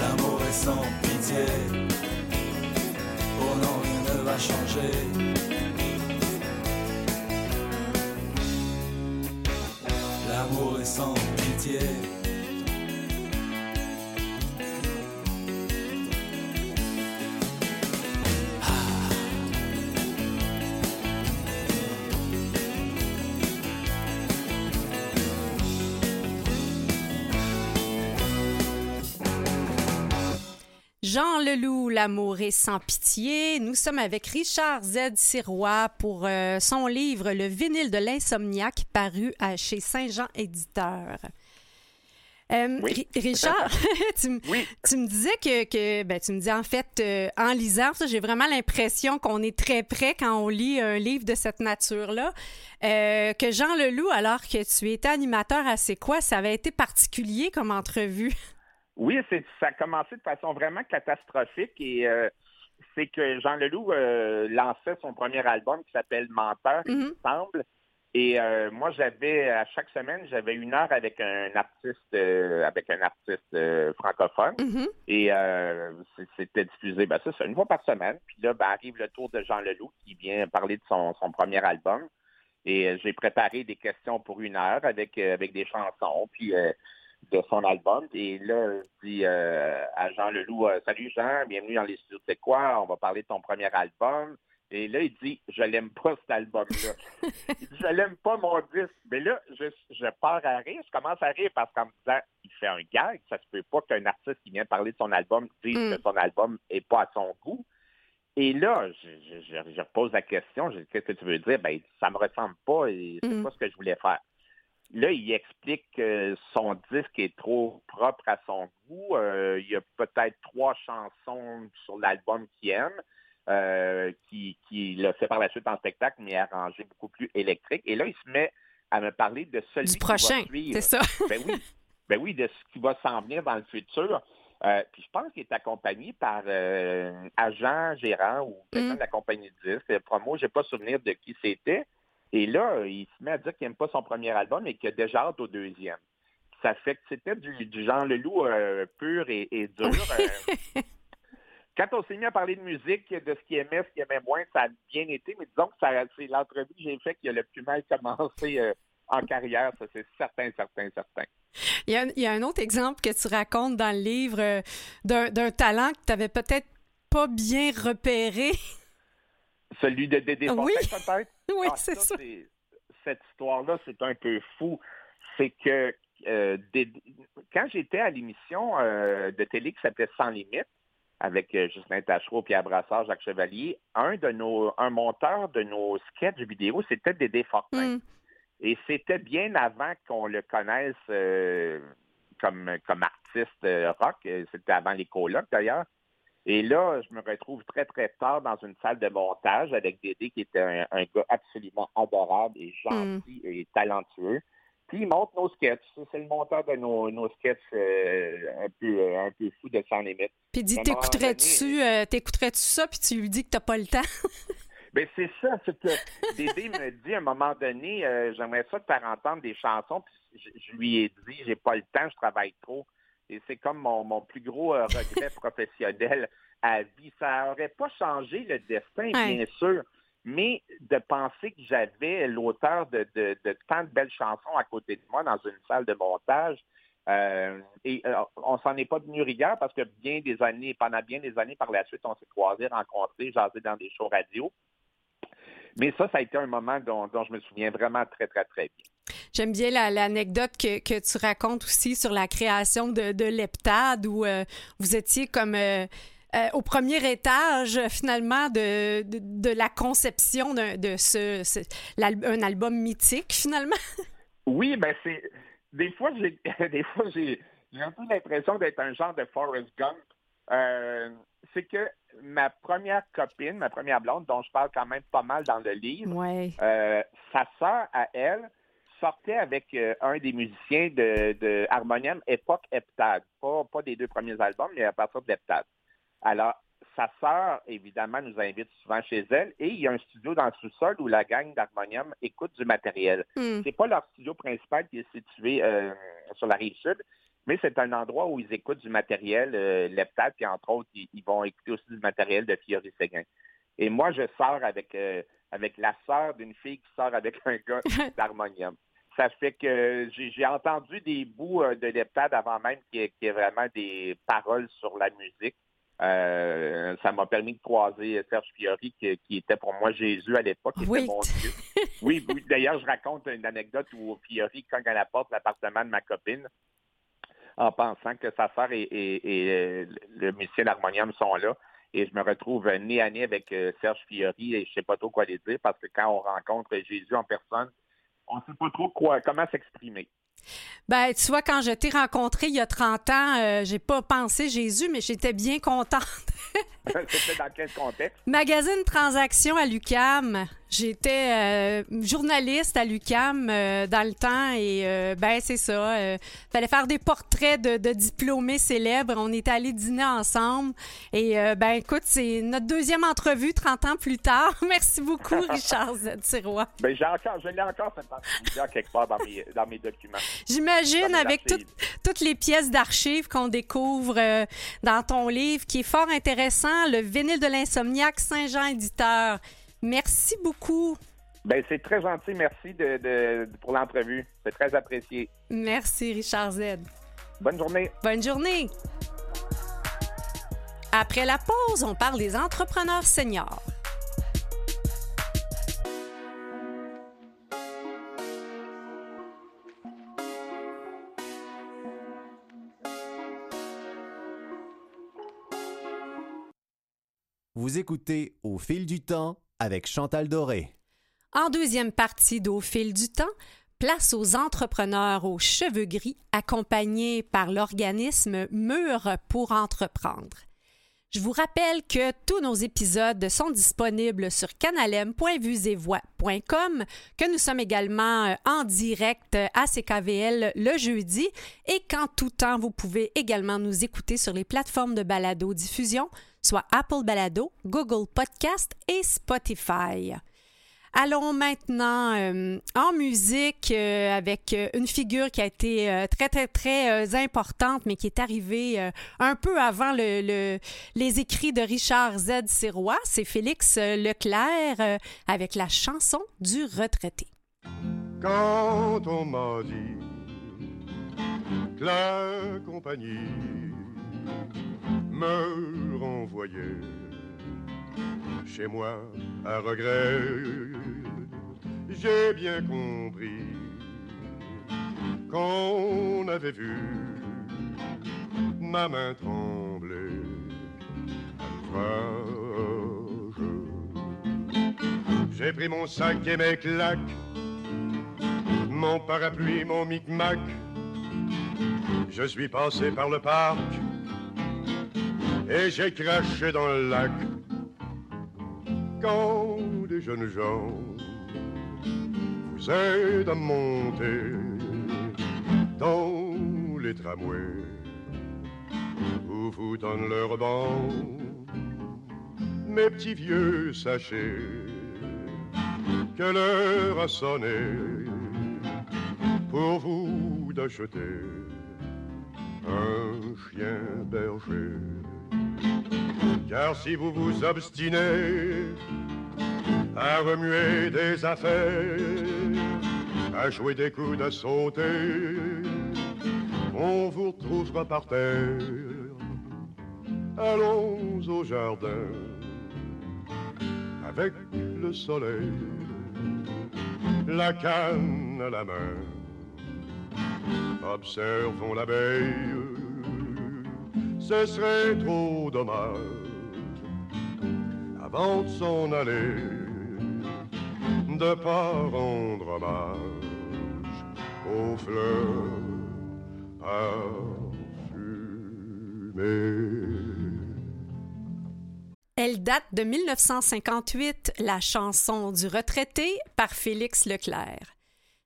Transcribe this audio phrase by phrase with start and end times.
[0.00, 1.44] L'amour est sans pitié.
[3.40, 5.19] Oh non, rien ne va changer.
[31.12, 33.58] Jean Leloup, L'amour est sans pitié.
[33.58, 35.16] Nous sommes avec Richard Z.
[35.16, 41.18] Sirois pour euh, son livre Le vinyle de l'insomniaque paru à chez Saint-Jean Éditeur.
[42.52, 42.80] Euh,
[43.16, 43.70] Richard,
[44.20, 48.20] tu, me disais que, ben, tu me dis en fait, euh, en lisant ça, j'ai
[48.20, 52.32] vraiment l'impression qu'on est très près quand on lit un livre de cette nature-là.
[52.80, 57.50] que Jean Leloup, alors que tu étais animateur à C'est quoi, ça avait été particulier
[57.50, 58.32] comme entrevue?
[59.00, 59.18] Oui,
[59.58, 62.28] ça a commencé de façon vraiment catastrophique et euh,
[62.94, 67.22] c'est que Jean Leloup euh, lançait son premier album qui s'appelle Menteur, il me mm-hmm.
[67.22, 67.64] semble.
[68.12, 73.00] Et euh, moi, j'avais à chaque semaine, j'avais une heure avec un artiste, avec un
[73.00, 74.54] artiste francophone.
[74.56, 74.88] Mm-hmm.
[75.08, 75.30] Et
[76.36, 78.18] c'était diffusé, ben ça, c'est une fois par semaine.
[78.26, 81.64] Puis là, ben, arrive le tour de Jean Leloup qui vient parler de son, premier
[81.64, 82.06] album.
[82.66, 86.28] Et j'ai préparé des questions pour une heure avec, avec des chansons.
[86.32, 86.52] Puis
[87.30, 88.06] de son album.
[88.12, 92.18] Et là, je dis euh, à Jean Leloup, euh, Salut Jean, bienvenue dans les studios
[92.26, 92.80] C'est quoi?
[92.82, 94.36] On va parler de ton premier album.
[94.72, 96.92] Et là, il dit, je l'aime pas cet album-là.
[97.80, 98.94] je l'aime pas mon disque.
[99.10, 100.80] Mais là, je, je pars à rire.
[100.84, 103.20] Je commence à rire parce qu'en me disant, il fait un gag.
[103.28, 105.96] Ça se peut pas qu'un artiste qui vient parler de son album dise mm.
[105.96, 107.64] que son album est pas à son goût.
[108.36, 111.58] Et là, je, je, je pose la question, qu'est-ce que tu veux dire?
[111.58, 113.42] Ben, ça me ressemble pas et c'est mm.
[113.42, 114.20] pas ce que je voulais faire.
[114.92, 119.16] Là, il explique que son disque est trop propre à son goût.
[119.16, 123.00] Euh, il y a peut-être trois chansons sur l'album qu'il aime,
[123.48, 127.82] euh, qui, qui l'a fait par la suite en spectacle, mais arrangé beaucoup plus électrique.
[127.84, 128.52] Et là, il se met
[128.90, 130.98] à me parler de celui du prochain, c'est ça.
[131.28, 131.62] ben oui,
[132.08, 134.20] ben oui, de ce qui va s'en venir dans le futur.
[134.64, 138.96] Euh, puis je pense qu'il est accompagné par un agent gérant ou quelqu'un mm.
[138.96, 139.98] de la compagnie de disque.
[140.00, 141.86] Promo, j'ai pas souvenir de qui c'était.
[142.32, 144.88] Et là, il se met à dire qu'il n'aime pas son premier album et qu'il
[144.88, 145.96] a déjà hâte au deuxième.
[146.62, 149.88] Ça fait que c'était du, du Jean Leloup euh, pur et, dur.
[149.88, 150.80] Euh.
[151.76, 154.22] quand on s'est mis à parler de musique, de ce qu'il aimait, ce qu'il aimait
[154.26, 155.74] moins, ça a bien été, mais disons que
[156.16, 158.74] c'est l'entrevue que j'ai faite qui a le plus mal commencé euh,
[159.08, 161.24] en carrière, ça c'est certain, certain, certain.
[161.86, 164.62] Il y, a, il y, a, un autre exemple que tu racontes dans le livre
[165.04, 166.68] d'un talent que tu n'avais peut-être
[167.10, 168.52] pas bien repéré.
[169.80, 170.72] Celui de Dédé oui.
[170.90, 171.30] peut-être?
[171.54, 172.16] Oui, ah, c'est ça.
[173.04, 174.78] Cette histoire-là, c'est un peu fou.
[175.36, 175.94] C'est que
[176.26, 176.56] euh,
[177.52, 180.66] quand j'étais à l'émission euh, de télé qui s'appelait Sans Limite,
[181.18, 185.98] avec euh, Justin Tachereau, Pierre Brassard, Jacques Chevalier, un de nos, un monteur de nos
[186.10, 187.96] sketchs vidéo, c'était Dédé Fortin.
[187.96, 188.00] Mm.
[188.60, 190.94] Et c'était bien avant qu'on le connaisse
[192.38, 194.16] comme, comme artiste rock.
[194.22, 195.84] C'était avant les colocs d'ailleurs.
[196.46, 200.30] Et là, je me retrouve très, très tard dans une salle de montage avec Dédé,
[200.30, 203.46] qui était un, gars absolument adorable et gentil mm.
[203.46, 204.40] et talentueux.
[204.88, 205.84] Puis il monte nos sketchs.
[206.10, 209.84] C'est le monteur de nos, nos sketchs euh, un, peu, euh, un peu fou de
[209.88, 210.32] sans limite.
[210.52, 213.86] Puis il dit, t'écouterais-tu euh, t'écouterais-tu ça, puis tu lui dis que t'as pas le
[213.86, 214.00] temps?
[214.92, 218.00] Ben c'est ça, c'est que Dédé me dit à un moment donné,
[218.36, 221.76] j'aimerais ça te faire entendre des chansons, puis je, je lui ai dit, j'ai pas
[221.76, 222.84] le temps, je travaille trop.
[223.30, 226.28] Et c'est comme mon, plus gros euh, regret professionnel
[226.62, 227.12] à vie.
[227.18, 229.82] Ça n'aurait pas changé le destin, bien sûr.
[230.24, 233.36] mais de penser que j'avais l'auteur de, de,
[233.68, 236.58] tant de belles chansons à côté de moi dans une salle de montage.
[237.08, 241.00] Euh, et euh, on s'en est pas venu rigueur parce que bien des années, pendant
[241.00, 244.52] bien des années par la suite, on s'est croisés, rencontrés, jasés dans des shows radio.
[245.78, 248.70] Mais ça, ça a été un moment dont, je me souviens vraiment très, très, très
[248.76, 248.86] bien.
[249.32, 254.44] J'aime bien l'anecdote que, tu racontes aussi sur la création de, de l'Eptade où euh,
[254.78, 255.54] vous étiez comme
[256.34, 261.42] euh, au premier étage, finalement, de, de, la conception de, de ce,
[262.00, 263.76] un album mythique, finalement?
[264.46, 265.22] Oui, ben c'est.
[265.72, 266.36] Des fois, j'ai
[266.70, 267.38] des fois j'ai
[267.74, 269.96] un peu l'impression d'être un genre de Forrest Gump.
[270.50, 271.10] Euh,
[271.54, 271.88] c'est que
[272.22, 275.72] ma première copine, ma première blonde, dont je parle quand même pas mal dans le
[275.72, 276.24] livre,
[276.60, 278.50] euh, sa sœur à elle
[279.00, 283.22] sortait avec un des musiciens de, de Harmonium époque Heptad.
[283.40, 285.64] Pas, pas des deux premiers albums, mais à partir de l'Heptad.
[286.22, 286.54] Alors,
[286.96, 290.46] sa sœur, évidemment, nous invite souvent chez elle et il y a un studio dans
[290.46, 293.24] le sous-sol où la gang d'Harmonium écoute du matériel.
[293.36, 293.62] Hmm.
[293.64, 295.92] C'est pas leur studio principal qui est situé euh,
[296.34, 296.96] sur la rive sud,
[297.46, 301.24] mais c'est un endroit où ils écoutent du matériel, euh, Leptade, puis entre autres, ils,
[301.24, 303.22] vont écouter aussi du matériel de Fiori Séguin.
[303.78, 307.56] Et moi, je sors avec, euh, avec la sœur d'une fille qui sort avec un
[307.66, 307.80] gars
[308.16, 308.76] d'Harmonium.
[309.20, 313.66] Ça fait que j'ai entendu des bouts de Leptade avant même qu'il y, ait vraiment
[313.74, 315.56] des paroles sur la musique.
[316.00, 320.76] Euh, ça m'a permis de croiser Serge Fiori, qui, était pour moi Jésus à l'époque,
[320.88, 321.04] oui.
[321.06, 321.50] mon Dieu.
[322.02, 326.00] oui, d'ailleurs, je raconte une anecdote où Fiori cogne à la porte l'appartement de ma
[326.00, 326.48] copine
[327.58, 331.54] en pensant que sa sœur et, et, le musicien d'harmonium sont là.
[331.92, 334.82] Et je me retrouve nez à nez avec euh, Serge Fiori et je ne sais
[334.82, 337.70] pas trop quoi les dire parce que quand on rencontre Jésus en personne,
[338.30, 340.08] on ne sait pas trop quoi, comment s'exprimer.
[340.88, 344.02] Ben, tu vois, quand je t'ai rencontré il y a 30 ans, euh, j'ai pas
[344.02, 346.02] pensé Jésus, mais j'étais bien contente.
[347.08, 348.16] C'était dans quel contexte?
[348.26, 350.46] Magazine Transaction à l'UCAM.
[350.70, 355.96] J'étais euh, journaliste à l'UCAM euh, dans le temps et euh, ben c'est ça.
[356.52, 359.14] fallait faire des portraits de, diplômés célèbres.
[359.16, 360.72] On est allés dîner ensemble
[361.12, 364.54] et ben écoute, c'est notre deuxième entrevue 30 ans plus tard.
[364.68, 366.10] Merci beaucoup, Richard Z.
[366.80, 370.18] Ben j'ai encore, je l'ai encore cette entrevue quelque part dans mes, dans mes documents.
[370.46, 371.42] J'imagine avec
[372.04, 374.14] toutes les pièces d'archives qu'on découvre
[374.84, 379.38] dans ton livre, qui est fort intéressant, le vinyle de l'insomniaque Saint-Jean éditeur.
[379.82, 380.96] Merci beaucoup.
[381.44, 382.32] Ben, c'est très gentil.
[382.34, 384.26] Merci de, pour l'entrevue.
[384.44, 385.28] C'est très apprécié.
[385.48, 386.78] Merci, Richard Z.
[387.40, 387.90] Bonne journée.
[388.02, 388.68] Bonne journée.
[390.92, 393.62] Après la pause, on parle des entrepreneurs seniors.
[407.60, 410.74] Vous écoutez Au fil du temps avec Chantal Doré.
[411.34, 413.28] En deuxième partie d'Au fil du temps,
[413.78, 420.38] place aux entrepreneurs aux cheveux gris accompagnés par l'organisme Mur pour entreprendre.
[421.10, 426.84] Je vous rappelle que tous nos épisodes sont disponibles sur canalem.vuesetvoix.com,
[427.18, 431.28] que nous sommes également euh, en direct à CKVL le jeudi
[431.66, 436.08] et qu'en tout temps, vous pouvez également nous écouter sur les plateformes de balado-diffusion
[436.42, 440.14] soit Apple Balado, Google Podcast et Spotify.
[440.92, 446.48] Allons maintenant euh, en musique euh, avec euh, une figure qui a été très, très,
[446.48, 450.58] très importante, mais qui est arrivée un peu avant le,
[450.96, 452.46] les écrits de Richard Z.
[452.46, 452.98] Sirois.
[453.04, 454.98] C'est Félix Leclerc
[455.28, 457.28] avec la chanson du retraité.
[458.20, 459.96] Quand on m'a dit
[461.78, 463.28] la compagnie
[465.20, 466.76] me renvoyer
[468.46, 469.00] chez moi
[469.44, 470.20] à regret.
[471.90, 473.44] J'ai bien compris
[475.30, 476.74] qu'on avait vu
[478.58, 480.20] ma main trembler
[485.32, 486.98] J'ai pris mon sac et mes claques,
[488.68, 490.38] mon parapluie, mon micmac.
[492.10, 493.58] Je suis passé par le parc
[495.50, 497.10] et j'ai craché dans le lac.
[499.02, 499.58] Quand
[499.88, 500.72] des jeunes gens
[502.52, 504.22] vous aident à monter
[505.78, 507.64] dans les tramways
[509.28, 510.88] ou vous donnent leur banc,
[512.68, 514.36] mes petits vieux, sachez
[516.16, 517.58] que l'heure a sonné
[519.50, 521.18] pour vous d'acheter
[522.68, 524.76] un chien berger.
[526.48, 528.74] Car si vous vous obstinez
[529.96, 531.98] à remuer des affaires,
[533.36, 535.36] à jouer des coups de sauter.
[536.74, 538.58] On vous retrouvera par terre.
[540.38, 542.08] Allons au jardin
[544.08, 545.52] avec le soleil,
[547.28, 548.96] la canne à la main.
[550.82, 552.79] Observons l'abeille,
[554.30, 555.98] ce serait trop dommage
[558.00, 559.34] avant de s'en aller,
[561.08, 563.24] de pas rendre hommage
[564.46, 565.50] aux fleurs
[566.60, 567.40] parfumées.
[572.14, 577.79] Elle date de 1958, la chanson du retraité par Félix Leclerc.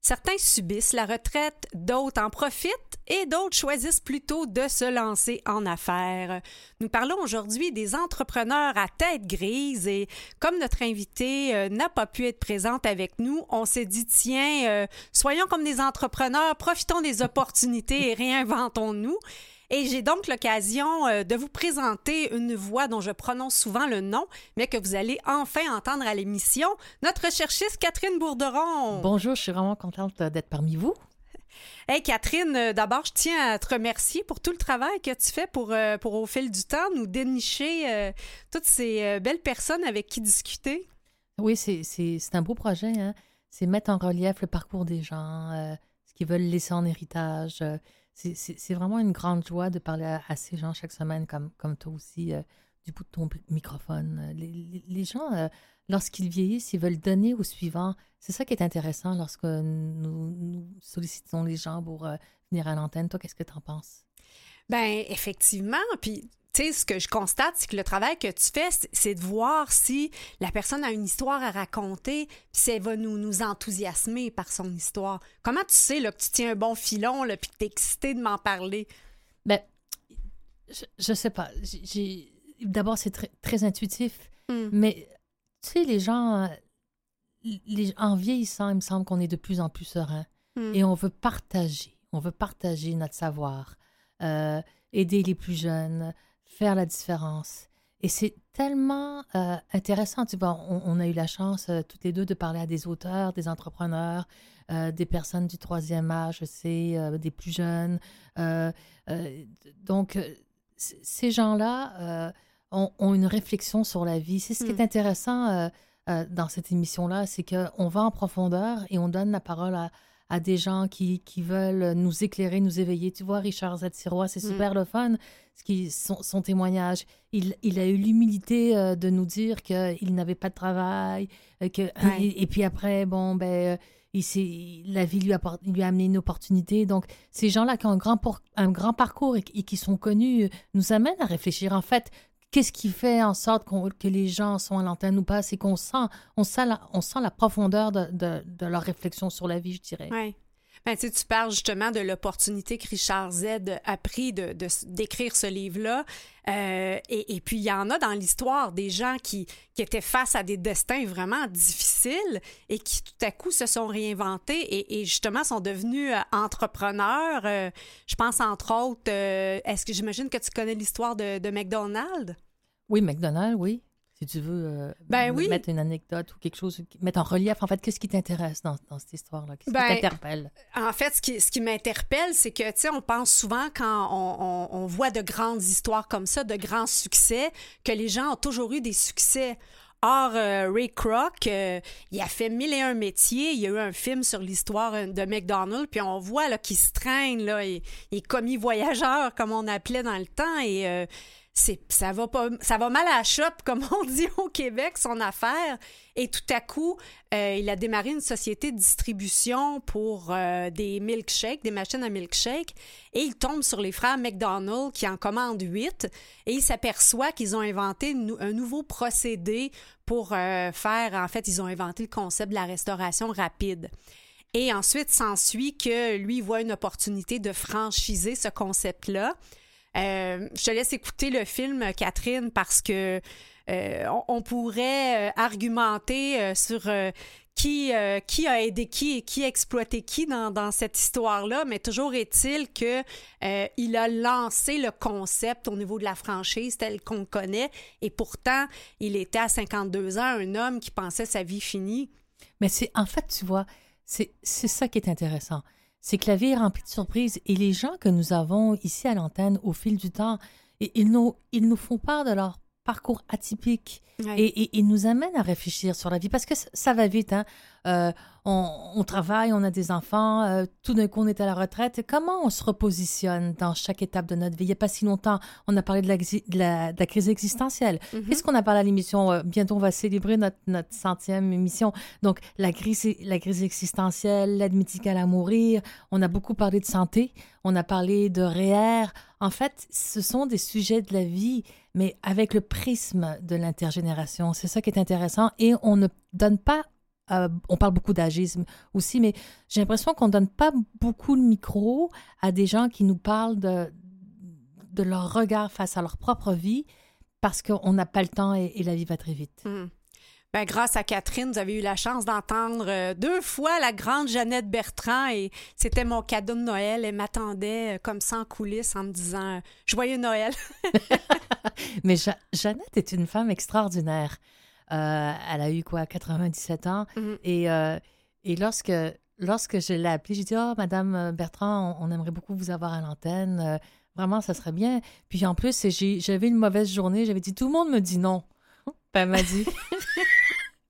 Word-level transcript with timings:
Certains 0.06 0.36
subissent 0.36 0.92
la 0.92 1.06
retraite, 1.06 1.66
d'autres 1.72 2.20
en 2.20 2.28
profitent 2.28 2.98
et 3.06 3.24
d'autres 3.24 3.56
choisissent 3.56 4.00
plutôt 4.00 4.44
de 4.44 4.68
se 4.68 4.84
lancer 4.84 5.40
en 5.46 5.64
affaires. 5.64 6.42
Nous 6.80 6.90
parlons 6.90 7.16
aujourd'hui 7.22 7.72
des 7.72 7.94
entrepreneurs 7.94 8.76
à 8.76 8.86
tête 8.98 9.26
grise 9.26 9.88
et 9.88 10.06
comme 10.40 10.58
notre 10.58 10.82
invité 10.82 11.56
euh, 11.56 11.70
n'a 11.70 11.88
pas 11.88 12.04
pu 12.04 12.26
être 12.26 12.38
présente 12.38 12.84
avec 12.84 13.18
nous, 13.18 13.46
on 13.48 13.64
s'est 13.64 13.86
dit 13.86 14.04
tiens, 14.04 14.68
euh, 14.68 14.86
soyons 15.14 15.46
comme 15.48 15.64
des 15.64 15.80
entrepreneurs, 15.80 16.54
profitons 16.56 17.00
des 17.00 17.22
opportunités 17.22 18.10
et 18.10 18.14
réinventons-nous. 18.14 19.16
Et 19.74 19.88
j'ai 19.88 20.02
donc 20.02 20.28
l'occasion 20.28 21.08
euh, 21.08 21.24
de 21.24 21.34
vous 21.34 21.48
présenter 21.48 22.32
une 22.32 22.54
voix 22.54 22.86
dont 22.86 23.00
je 23.00 23.10
prononce 23.10 23.56
souvent 23.56 23.88
le 23.88 24.00
nom, 24.00 24.24
mais 24.56 24.68
que 24.68 24.76
vous 24.76 24.94
allez 24.94 25.18
enfin 25.26 25.62
entendre 25.76 26.06
à 26.06 26.14
l'émission, 26.14 26.68
notre 27.02 27.26
recherchiste 27.26 27.78
Catherine 27.78 28.20
Bourderon. 28.20 29.00
Bonjour, 29.00 29.34
je 29.34 29.42
suis 29.42 29.50
vraiment 29.50 29.74
contente 29.74 30.22
d'être 30.22 30.48
parmi 30.48 30.76
vous. 30.76 30.94
Hey 31.88 32.02
Catherine, 32.02 32.54
euh, 32.54 32.72
d'abord, 32.72 33.04
je 33.04 33.10
tiens 33.14 33.50
à 33.50 33.58
te 33.58 33.74
remercier 33.74 34.22
pour 34.22 34.38
tout 34.38 34.52
le 34.52 34.56
travail 34.56 35.00
que 35.00 35.10
tu 35.10 35.32
fais 35.32 35.48
pour, 35.48 35.72
euh, 35.72 35.98
pour 35.98 36.14
au 36.14 36.26
fil 36.26 36.52
du 36.52 36.62
temps, 36.62 36.88
nous 36.94 37.08
dénicher 37.08 38.12
toutes 38.52 38.64
ces 38.64 39.18
belles 39.20 39.40
personnes 39.40 39.82
avec 39.84 40.06
qui 40.06 40.20
discuter. 40.20 40.88
Oui, 41.38 41.56
c'est 41.56 42.34
un 42.34 42.42
beau 42.42 42.54
projet. 42.54 42.92
Hein? 42.96 43.14
C'est 43.50 43.66
mettre 43.66 43.90
en 43.90 43.98
relief 43.98 44.40
le 44.40 44.46
parcours 44.46 44.84
des 44.84 45.02
gens, 45.02 45.50
ce 46.04 46.14
qu'ils 46.14 46.26
veulent 46.28 46.48
laisser 46.48 46.74
en 46.74 46.84
héritage 46.84 47.62
c'est 48.14 48.74
vraiment 48.74 48.98
une 48.98 49.12
grande 49.12 49.46
joie 49.46 49.70
de 49.70 49.78
parler 49.78 50.04
à, 50.04 50.36
ces 50.36 50.56
gens 50.56 50.72
chaque 50.72 50.92
semaine, 50.92 51.26
comme, 51.26 51.50
comme 51.58 51.76
toi 51.76 51.92
aussi, 51.92 52.32
euh, 52.32 52.42
du 52.84 52.92
bout 52.92 53.02
de 53.02 53.08
ton 53.08 53.28
microphone. 53.50 54.32
Les, 54.34 54.84
les, 54.86 55.04
gens, 55.04 55.32
euh, 55.32 55.48
lorsqu'ils 55.88 56.28
vieillissent, 56.28 56.72
ils 56.72 56.80
veulent 56.80 57.00
donner 57.00 57.34
au 57.34 57.42
suivant. 57.42 57.94
C'est 58.20 58.32
ça 58.32 58.44
qui 58.44 58.54
est 58.54 58.62
intéressant 58.62 59.14
lorsque 59.14 59.44
nous, 59.44 60.30
nous 60.30 60.68
sollicitons 60.80 61.44
les 61.44 61.56
gens 61.56 61.82
pour 61.82 62.06
euh, 62.06 62.16
venir 62.50 62.68
à 62.68 62.74
l'antenne. 62.74 63.08
Toi, 63.08 63.18
qu'est-ce 63.18 63.34
que 63.34 63.42
tu 63.42 63.52
en 63.52 63.60
penses? 63.60 64.04
Ben 64.68 65.04
effectivement, 65.08 65.76
puis 66.00 66.30
tu 66.54 66.62
sais, 66.62 66.72
ce 66.72 66.86
que 66.86 67.00
je 67.00 67.08
constate, 67.08 67.54
c'est 67.56 67.68
que 67.68 67.76
le 67.76 67.82
travail 67.82 68.16
que 68.16 68.30
tu 68.30 68.50
fais, 68.52 68.68
c'est 68.92 69.16
de 69.16 69.20
voir 69.20 69.72
si 69.72 70.12
la 70.38 70.52
personne 70.52 70.84
a 70.84 70.92
une 70.92 71.04
histoire 71.04 71.42
à 71.42 71.50
raconter, 71.50 72.26
puis 72.26 72.36
si 72.52 72.70
elle 72.70 72.82
va 72.82 72.96
nous, 72.96 73.18
nous 73.18 73.42
enthousiasmer 73.42 74.30
par 74.30 74.50
son 74.50 74.72
histoire. 74.72 75.20
Comment 75.42 75.62
tu 75.62 75.74
sais 75.74 75.98
là, 75.98 76.12
que 76.12 76.18
tu 76.18 76.30
tiens 76.30 76.52
un 76.52 76.54
bon 76.54 76.76
filon, 76.76 77.24
là, 77.24 77.36
puis 77.36 77.50
que 77.50 77.56
tu 77.58 77.64
es 77.64 77.66
excité 77.66 78.14
de 78.14 78.22
m'en 78.22 78.38
parler? 78.38 78.86
Ben, 79.44 79.60
je, 80.68 80.84
je 80.96 81.12
sais 81.12 81.30
pas. 81.30 81.50
D'abord, 82.60 82.98
c'est 82.98 83.10
très, 83.10 83.32
très 83.42 83.64
intuitif, 83.64 84.30
hmm. 84.48 84.68
mais 84.70 85.08
tu 85.60 85.70
sais, 85.70 85.84
les 85.84 85.98
gens, 85.98 86.48
les, 87.42 87.92
en 87.96 88.14
vieillissant, 88.14 88.68
il 88.68 88.76
me 88.76 88.80
semble 88.80 89.04
qu'on 89.04 89.18
est 89.18 89.28
de 89.28 89.36
plus 89.36 89.60
en 89.60 89.68
plus 89.68 89.86
serein 89.86 90.24
hmm. 90.54 90.72
et 90.72 90.84
on 90.84 90.94
veut 90.94 91.10
partager. 91.10 91.98
On 92.12 92.20
veut 92.20 92.30
partager 92.30 92.94
notre 92.94 93.14
savoir, 93.14 93.74
euh, 94.22 94.62
aider 94.92 95.24
les 95.24 95.34
plus 95.34 95.60
jeunes, 95.60 96.14
faire 96.44 96.74
la 96.74 96.86
différence. 96.86 97.68
Et 98.04 98.08
c'est 98.08 98.34
tellement 98.52 99.22
euh, 99.34 99.56
intéressant. 99.72 100.26
Tu 100.26 100.36
vois, 100.36 100.60
on, 100.68 101.00
a 101.00 101.06
eu 101.06 101.14
la 101.14 101.26
chance, 101.26 101.70
euh, 101.70 101.80
toutes 101.82 102.04
les 102.04 102.12
deux, 102.12 102.26
de 102.26 102.34
parler 102.34 102.60
à 102.60 102.66
des 102.66 102.86
auteurs, 102.86 103.32
des 103.32 103.48
entrepreneurs, 103.48 104.28
euh, 104.70 104.92
des 104.92 105.06
personnes 105.06 105.46
du 105.46 105.56
troisième 105.56 106.10
âge, 106.10 106.38
je 106.40 106.44
sais, 106.44 107.18
des 107.18 107.30
plus 107.30 107.50
jeunes. 107.50 107.98
donc, 109.84 110.18
ces 110.76 111.30
gens-là 111.30 112.32
ont, 112.70 112.90
ont, 112.98 113.14
une 113.14 113.26
réflexion 113.26 113.84
sur 113.84 114.04
la 114.04 114.18
vie. 114.18 114.38
C'est 114.38 114.52
ce 114.54 114.64
qui 114.64 114.70
est 114.70 114.78
hmm. 114.78 114.82
intéressant 114.82 115.70
dans 116.06 116.48
cette 116.48 116.70
émission-là, 116.72 117.26
c'est 117.26 117.42
qu'on 117.42 117.88
va 117.88 118.02
en 118.02 118.10
profondeur 118.10 118.84
et 118.90 118.98
on 118.98 119.08
donne 119.08 119.30
la 119.30 119.40
parole 119.40 119.74
à, 119.74 119.90
à 120.34 120.40
des 120.40 120.56
gens 120.56 120.88
qui, 120.88 121.20
qui, 121.20 121.42
veulent 121.42 121.92
nous 121.92 122.24
éclairer, 122.24 122.60
nous 122.60 122.80
éveiller. 122.80 123.12
Tu 123.12 123.22
vois, 123.22 123.38
Richard 123.38 123.78
Zatsirois, 123.78 124.26
c'est 124.26 124.42
mm. 124.42 124.48
super 124.48 124.74
le 124.74 124.84
fun, 124.84 125.14
ce 125.54 125.62
qui, 125.62 125.92
son, 125.92 126.22
son 126.22 126.42
témoignage. 126.42 127.06
Il, 127.30 127.54
il, 127.62 127.78
a 127.78 127.86
eu 127.86 127.96
l'humilité 127.96 128.76
euh, 128.76 128.96
de 128.96 129.10
nous 129.10 129.26
dire 129.26 129.62
qu'il 129.62 130.12
n'avait 130.12 130.34
pas 130.34 130.48
de 130.48 130.54
travail, 130.54 131.28
euh, 131.62 131.68
que, 131.68 131.82
et, 132.20 132.46
puis 132.48 132.64
après, 132.64 133.06
bon, 133.06 133.36
ben, 133.36 133.46
euh, 133.46 133.76
il 134.12 134.92
la 134.92 135.04
vie 135.04 135.20
lui 135.20 135.32
a, 135.32 135.40
lui 135.64 135.84
a 135.84 135.86
amené 135.86 136.06
une 136.06 136.18
opportunité. 136.18 136.84
Donc, 136.84 137.04
ces 137.30 137.48
gens-là 137.48 137.76
qui 137.76 137.86
ont 137.86 137.90
un 137.90 137.96
grand, 137.96 138.20
un 138.56 138.72
grand 138.72 138.92
parcours 138.92 139.36
et, 139.36 139.42
qui 139.42 139.76
sont 139.76 139.96
connus 139.96 140.50
nous 140.74 140.92
amènent 140.92 141.20
à 141.20 141.26
réfléchir. 141.26 141.74
En 141.74 141.82
fait, 141.82 142.10
qu'est-ce 142.54 142.70
qui 142.70 142.90
fait 142.90 143.20
en 143.20 143.34
sorte 143.34 143.66
que 143.98 144.06
les 144.06 144.28
gens 144.28 144.60
sont 144.60 144.78
à 144.78 144.84
l'antenne 144.84 145.18
ou 145.18 145.24
pas? 145.24 145.42
C'est 145.42 145.56
qu'on 145.56 145.74
sent, 145.74 146.06
on 146.36 146.44
sent, 146.44 146.66
la, 146.66 146.80
sent 147.00 147.18
la 147.20 147.32
profondeur 147.32 147.90
de, 147.90 148.42
leur 148.60 148.82
réflexion 148.82 149.28
sur 149.28 149.48
la 149.48 149.58
vie, 149.58 149.74
je 149.74 149.80
dirais. 149.80 150.08
Oui. 150.12 150.36
Ben, 150.86 150.96
tu, 150.96 151.10
tu 151.10 151.24
parles 151.24 151.50
justement 151.50 151.90
de 151.90 151.98
l'opportunité 151.98 152.78
que 152.78 152.86
Richard 152.88 153.32
Z 153.32 153.46
a 153.84 153.96
pris 153.96 154.32
de, 154.32 154.54
d'écrire 154.86 155.34
ce 155.34 155.48
livre-là. 155.48 156.04
Euh, 156.48 156.98
et, 157.08 157.40
puis, 157.40 157.56
il 157.56 157.62
y 157.62 157.72
en 157.72 157.90
a 157.90 157.98
dans 157.98 158.12
l'histoire 158.12 158.70
des 158.70 158.90
gens 158.90 159.16
qui, 159.20 159.48
étaient 159.76 160.00
face 160.00 160.36
à 160.36 160.44
des 160.44 160.56
destins 160.56 161.04
vraiment 161.06 161.48
difficiles 161.48 162.40
et 162.68 162.78
qui, 162.78 163.02
tout 163.02 163.26
à 163.26 163.32
coup, 163.32 163.50
se 163.50 163.66
sont 163.66 163.88
réinventés 163.88 164.60
et, 164.60 165.00
et 165.00 165.04
justement 165.04 165.42
sont 165.42 165.60
devenus 165.60 166.12
euh, 166.12 166.20
entrepreneurs. 166.30 167.42
Euh, 167.46 167.70
je 168.06 168.14
pense, 168.14 168.40
entre 168.40 168.72
autres, 168.74 169.10
est-ce 169.10 169.84
que 169.84 169.92
j'imagine 169.92 170.28
que 170.28 170.38
tu 170.38 170.50
connais 170.50 170.74
l'histoire 170.74 171.16
de, 171.16 171.38
de 171.38 171.50
McDonald's? 171.50 172.36
Oui, 172.88 173.00
McDonald's, 173.00 173.56
oui. 173.58 173.82
Si 174.14 174.26
tu 174.26 174.38
veux 174.38 174.64
euh, 174.66 174.92
ben 175.08 175.32
mettre 175.48 175.68
une 175.68 175.80
anecdote 175.80 176.32
ou 176.34 176.38
quelque 176.38 176.56
chose, 176.56 176.80
mettre 177.00 177.18
en 177.18 177.24
relief, 177.24 177.60
en 177.62 177.66
fait, 177.66 177.80
qu'est-ce 177.80 177.98
qui 177.98 178.06
t'intéresse 178.06 178.62
dans, 178.62 178.76
dans, 178.88 179.00
cette 179.00 179.12
histoire-là? 179.12 179.56
Qu'est-ce 179.56 179.70
qui 179.70 179.72
ben, 179.72 179.88
t'interpelle? 179.88 180.52
En 180.76 180.92
fait, 180.92 181.16
ce 181.16 181.20
qui, 181.20 181.40
ce 181.40 181.50
qui 181.50 181.60
m'interpelle, 181.60 182.32
c'est 182.32 182.52
que, 182.52 182.62
tu 182.62 182.72
sais, 182.76 182.90
on 182.90 183.02
pense 183.02 183.32
souvent 183.32 183.66
quand 183.76 184.08
on, 184.12 184.68
on, 184.72 184.82
on, 184.82 184.86
voit 184.86 185.10
de 185.10 185.20
grandes 185.20 185.62
histoires 185.62 186.06
comme 186.06 186.26
ça, 186.26 186.44
de 186.44 186.54
grands 186.54 186.86
succès, 186.86 187.50
que 187.82 187.90
les 187.90 188.08
gens 188.08 188.34
ont 188.34 188.36
toujours 188.36 188.72
eu 188.72 188.80
des 188.80 188.92
succès. 188.92 189.58
Or, 190.00 190.30
euh, 190.34 190.70
Ray 190.72 190.90
Kroc, 190.90 191.48
euh, 191.48 191.80
il 192.12 192.20
a 192.20 192.26
fait 192.26 192.50
mille 192.50 192.72
et 192.72 192.82
un 192.82 192.94
métiers. 192.94 193.50
Il 193.52 193.58
y 193.58 193.66
a 193.66 193.70
eu 193.70 193.78
un 193.78 193.92
film 193.92 194.22
sur 194.22 194.38
l'histoire 194.38 194.92
de 194.92 195.24
McDonald's, 195.24 195.88
puis 195.90 196.00
on 196.00 196.20
voit 196.20 196.56
qu'il 196.58 196.76
se 196.76 196.92
traîne, 196.92 197.44
là, 197.44 197.64
il, 197.64 197.82
il, 198.12 198.18
est 198.18 198.26
commis 198.26 198.58
voyageur, 198.58 199.34
comme 199.34 199.50
on 199.50 199.66
appelait 199.66 200.04
dans 200.04 200.18
le 200.18 200.26
temps, 200.26 200.60
et 200.62 201.08
ça 201.54 202.12
va 202.12 202.90
mal 202.90 203.06
à 203.06 203.18
la 203.18 203.22
shop 203.22 203.62
comme 203.64 203.86
on 203.92 204.04
dit 204.10 204.26
au 204.38 204.48
Québec 204.48 204.98
son 204.98 205.20
affaire. 205.20 205.78
Et 206.16 206.28
tout 206.28 206.42
à 206.50 206.60
coup 206.60 206.98
euh, 207.32 207.56
il 207.58 207.68
a 207.70 207.76
démarré 207.76 208.10
une 208.10 208.20
société 208.20 208.72
de 208.72 208.76
distribution 208.76 209.80
pour 209.80 210.30
euh, 210.30 210.70
des 210.70 210.98
milkshakes 210.98 211.62
des 211.62 211.70
machines 211.70 212.02
à 212.02 212.08
milkshakes. 212.08 212.74
Et 213.12 213.20
il 213.20 213.36
tombe 213.36 213.62
sur 213.62 213.80
les 213.80 213.92
frères 213.92 214.18
McDonald 214.18 214.92
qui 214.92 215.06
en 215.06 215.16
commandent 215.16 215.62
huit. 215.62 216.08
Et 216.46 216.54
il 216.54 216.62
s'aperçoit 216.62 217.30
qu'ils 217.30 217.54
ont 217.54 217.60
inventé 217.60 218.16
un 218.40 218.52
nouveau 218.52 218.82
procédé 218.82 219.70
pour 220.06 220.32
euh, 220.32 220.72
faire 220.72 221.14
en 221.14 221.28
fait 221.28 221.46
ils 221.46 221.62
ont 221.62 221.66
inventé 221.66 222.02
le 222.02 222.08
concept 222.08 222.50
de 222.50 222.54
la 222.54 222.64
restauration 222.64 223.28
rapide. 223.28 223.90
Et 224.54 224.72
ensuite 224.72 225.10
s'ensuit 225.10 225.76
que 225.76 226.16
lui 226.16 226.40
voit 226.40 226.60
une 226.60 226.72
opportunité 226.72 227.38
de 227.38 227.52
franchiser 227.52 228.34
ce 228.34 228.48
concept 228.48 229.08
là 229.08 229.34
euh, 229.96 230.48
je 230.56 230.64
te 230.64 230.70
laisse 230.70 230.92
écouter 230.92 231.30
le 231.30 231.44
film, 231.44 231.92
Catherine, 231.96 232.50
parce 232.50 232.82
que 232.82 233.20
euh, 233.70 234.06
on, 234.28 234.42
pourrait 234.42 235.28
euh, 235.28 235.32
argumenter 235.36 236.54
sur 236.54 236.90
qui, 237.54 237.92
a 237.92 238.62
aidé 238.62 238.86
qui 238.86 239.18
et 239.18 239.22
qui 239.22 239.44
a 239.44 239.46
exploité 239.46 240.02
qui 240.02 240.26
dans, 240.26 240.70
cette 240.70 240.98
histoire-là, 240.98 241.64
mais 241.64 241.78
toujours 241.78 242.14
est-il 242.14 242.72
que 242.72 243.02
il 243.76 243.96
a 243.96 244.08
lancé 244.08 244.78
le 244.78 244.90
concept 244.90 245.68
au 245.68 245.76
niveau 245.76 245.98
de 245.98 246.04
la 246.04 246.14
franchise 246.14 246.76
tel 246.76 247.00
qu'on 247.00 247.24
connaît, 247.24 247.70
et 248.02 248.10
pourtant, 248.10 248.66
il 249.00 249.16
était 249.16 249.38
à 249.38 249.48
52 249.48 250.18
ans, 250.18 250.22
un 250.22 250.54
homme 250.56 250.80
qui 250.80 250.90
pensait 250.90 251.26
sa 251.26 251.42
vie 251.42 251.60
finie. 251.60 252.10
Mais 252.60 252.68
c'est 252.68 252.90
en 252.94 253.06
fait, 253.06 253.26
tu 253.28 253.44
vois, 253.44 253.66
c'est 254.04 254.32
ça 254.42 254.88
qui 254.88 254.98
est 254.98 255.08
intéressant. 255.08 255.62
Vie 256.10 256.46
est 256.50 256.56
remplie 256.56 256.82
de 256.82 256.88
surprises 256.88 257.40
et 257.46 257.54
les 257.56 257.72
gens 257.72 257.96
que 257.98 258.08
nous 258.08 258.32
avons 258.32 258.74
ici 258.84 259.08
à 259.08 259.14
l'antenne 259.14 259.58
au 259.62 259.72
fil 259.72 259.96
du 259.96 260.10
temps, 260.10 260.38
ils 260.80 261.10
nous, 261.10 261.34
ils 261.52 261.66
nous 261.66 261.76
font 261.76 261.98
part 261.98 262.24
de 262.24 262.32
leur 262.32 262.58
parcours 262.84 263.22
atypique 263.28 264.00
Ouais. 264.24 264.38
et, 264.40 264.62
et 264.62 264.78
ils 264.78 264.86
nous 264.86 265.06
amènent 265.06 265.34
à 265.34 265.42
réfléchir 265.42 265.96
sur 265.96 266.08
la 266.08 266.18
vie 266.18 266.28
parce 266.28 266.46
que 266.46 266.54
ça, 266.54 266.68
ça 266.72 266.94
va 266.94 267.08
vite. 267.08 267.32
Hein? 267.32 267.44
Euh, 267.86 268.12
on, 268.46 268.68
on 268.96 269.04
travaille, 269.04 269.54
on 269.54 269.62
a 269.62 269.70
des 269.70 269.90
enfants, 269.90 270.42
euh, 270.44 270.66
tout 270.82 270.92
d'un 270.92 271.08
coup 271.08 271.22
on 271.22 271.26
est 271.26 271.40
à 271.40 271.46
la 271.46 271.54
retraite. 271.54 272.04
Comment 272.06 272.44
on 272.44 272.50
se 272.50 272.62
repositionne 272.62 273.54
dans 273.58 273.72
chaque 273.72 274.02
étape 274.02 274.26
de 274.26 274.34
notre 274.34 274.56
vie? 274.56 274.64
Il 274.64 274.66
n'y 274.66 274.72
a 274.72 274.76
pas 274.76 274.88
si 274.88 275.06
longtemps, 275.06 275.38
on 275.66 275.74
a 275.78 275.82
parlé 275.82 276.02
de 276.02 276.08
la, 276.08 276.16
exi- 276.16 276.46
de 276.50 276.58
la, 276.58 276.92
de 276.92 277.00
la 277.00 277.06
crise 277.06 277.30
existentielle. 277.30 278.00
Mhm. 278.12 278.24
Qu'est-ce 278.24 278.42
qu'on 278.42 278.54
a 278.54 278.62
parlé 278.62 278.80
à 278.80 278.82
l'émission? 278.82 279.32
Euh, 279.32 279.42
bientôt, 279.42 279.76
on 279.76 279.78
va 279.78 279.90
célébrer 279.90 280.36
notre, 280.36 280.58
notre 280.66 280.92
centième 280.92 281.54
émission? 281.54 281.92
Donc, 282.22 282.40
la 282.58 282.72
crise, 282.72 283.06
la 283.22 283.38
crise 283.38 283.62
existentielle, 283.62 284.58
l'aide 284.58 284.74
médicale 284.74 285.16
à 285.16 285.26
mourir. 285.26 285.80
On 286.10 286.20
a 286.20 286.28
beaucoup 286.28 286.54
parlé 286.54 286.80
de 286.80 286.86
santé. 286.86 287.32
On 287.64 287.74
a 287.76 287.82
parlé 287.82 288.28
de 288.28 288.42
REER. 288.42 289.06
En 289.40 289.50
fait, 289.50 289.86
ce 289.90 290.20
sont 290.20 290.44
des 290.44 290.58
sujets 290.58 291.00
de 291.00 291.14
la 291.14 291.24
vie, 291.24 291.64
mais 291.94 292.16
avec 292.22 292.52
le 292.52 292.60
prisme 292.60 293.38
de 293.40 293.56
l'intergénération. 293.56 294.52
C'est 294.52 294.68
ça 294.68 294.82
qui 294.82 294.90
est 294.90 294.98
intéressant. 294.98 295.50
Et 295.58 295.74
on 295.82 295.96
ne 295.96 296.08
donne 296.34 296.58
pas 296.58 296.82
euh, 297.30 297.48
on 297.68 297.76
parle 297.76 297.92
beaucoup 297.94 298.12
d'agisme 298.12 298.64
aussi, 298.92 299.20
mais 299.20 299.32
j'ai 299.68 299.80
l'impression 299.80 300.12
qu'on 300.14 300.26
ne 300.26 300.32
donne 300.32 300.48
pas 300.48 300.72
beaucoup 301.00 301.34
le 301.36 301.42
micro 301.42 302.10
à 302.42 302.52
des 302.52 302.66
gens 302.66 302.88
qui 302.88 303.04
nous 303.04 303.16
parlent 303.16 303.58
de, 303.58 303.92
de 304.92 305.02
leur 305.02 305.32
regard 305.32 305.72
face 305.72 305.96
à 305.96 306.02
leur 306.02 306.16
propre 306.16 306.52
vie 306.52 306.84
parce 307.40 307.62
qu'on 307.62 307.92
n'a 307.92 308.06
pas 308.06 308.22
le 308.22 308.28
temps 308.28 308.54
et, 308.54 308.72
et 308.76 308.82
la 308.82 308.94
vie 308.94 309.04
va 309.04 309.16
très 309.16 309.32
vite. 309.34 309.64
Ben, 310.52 310.64
grâce 310.66 310.96
à 310.96 311.02
Catherine, 311.02 311.50
vous 311.50 311.58
avez 311.58 311.78
eu 311.78 311.82
la 311.82 311.96
chance 311.96 312.24
d'entendre 312.24 312.84
euh, 312.86 313.12
deux 313.14 313.40
fois 313.40 313.80
la 313.80 313.92
grande 313.92 314.28
Jeannette 314.28 314.70
Bertrand 314.70 315.26
et 315.28 315.50
c'était 315.74 316.04
mon 316.04 316.22
cadeau 316.22 316.54
de 316.54 316.60
Noël. 316.60 317.04
Elle 317.04 317.16
m'attendait 317.16 317.96
euh, 317.96 317.98
comme 318.00 318.20
ça 318.20 318.38
en 318.38 318.44
coulisses 318.44 318.94
en 318.94 319.02
me 319.02 319.10
disant 319.10 319.60
Joyeux 319.84 320.16
Noël. 320.16 320.52
Mais 322.04 322.16
Ja- 322.16 322.38
Jeannette 322.52 322.96
est 322.96 323.12
une 323.12 323.26
femme 323.26 323.50
extraordinaire. 323.50 324.36
Euh, 324.92 325.32
elle 325.52 325.60
a 325.60 325.70
eu 325.70 325.82
quoi, 325.82 326.06
97 326.06 326.86
ans? 326.86 327.06
Mhm. 327.16 327.38
Et, 327.42 327.70
euh, 327.70 327.98
et 328.44 328.56
lorsque, 328.56 328.92
lorsque 329.38 329.80
je 329.80 329.94
l'ai 329.94 330.08
appelée, 330.08 330.34
j'ai 330.34 330.44
dit 330.44 330.54
Oh, 330.56 330.74
Madame 330.76 331.32
Bertrand, 331.32 331.96
on, 332.00 332.06
on 332.06 332.10
aimerait 332.10 332.30
beaucoup 332.30 332.54
vous 332.54 332.70
avoir 332.70 332.92
à 332.92 333.00
l'antenne. 333.00 333.60
Euh, 333.60 333.78
vraiment, 334.16 334.40
ça 334.40 334.54
serait 334.54 334.72
bien. 334.72 335.00
Puis 335.28 335.46
en 335.46 335.54
plus, 335.54 335.86
j'avais 336.20 336.48
une 336.48 336.56
mauvaise 336.56 336.92
journée. 336.92 337.24
J'avais 337.24 337.40
dit 337.40 337.54
Tout 337.54 337.66
le 337.66 337.72
monde 337.72 337.90
me 337.90 338.00
dit 338.00 338.18
non. 338.18 338.42
Ben, 339.14 339.22
elle 339.22 339.28
m'a 339.28 339.42
dit. 339.42 339.64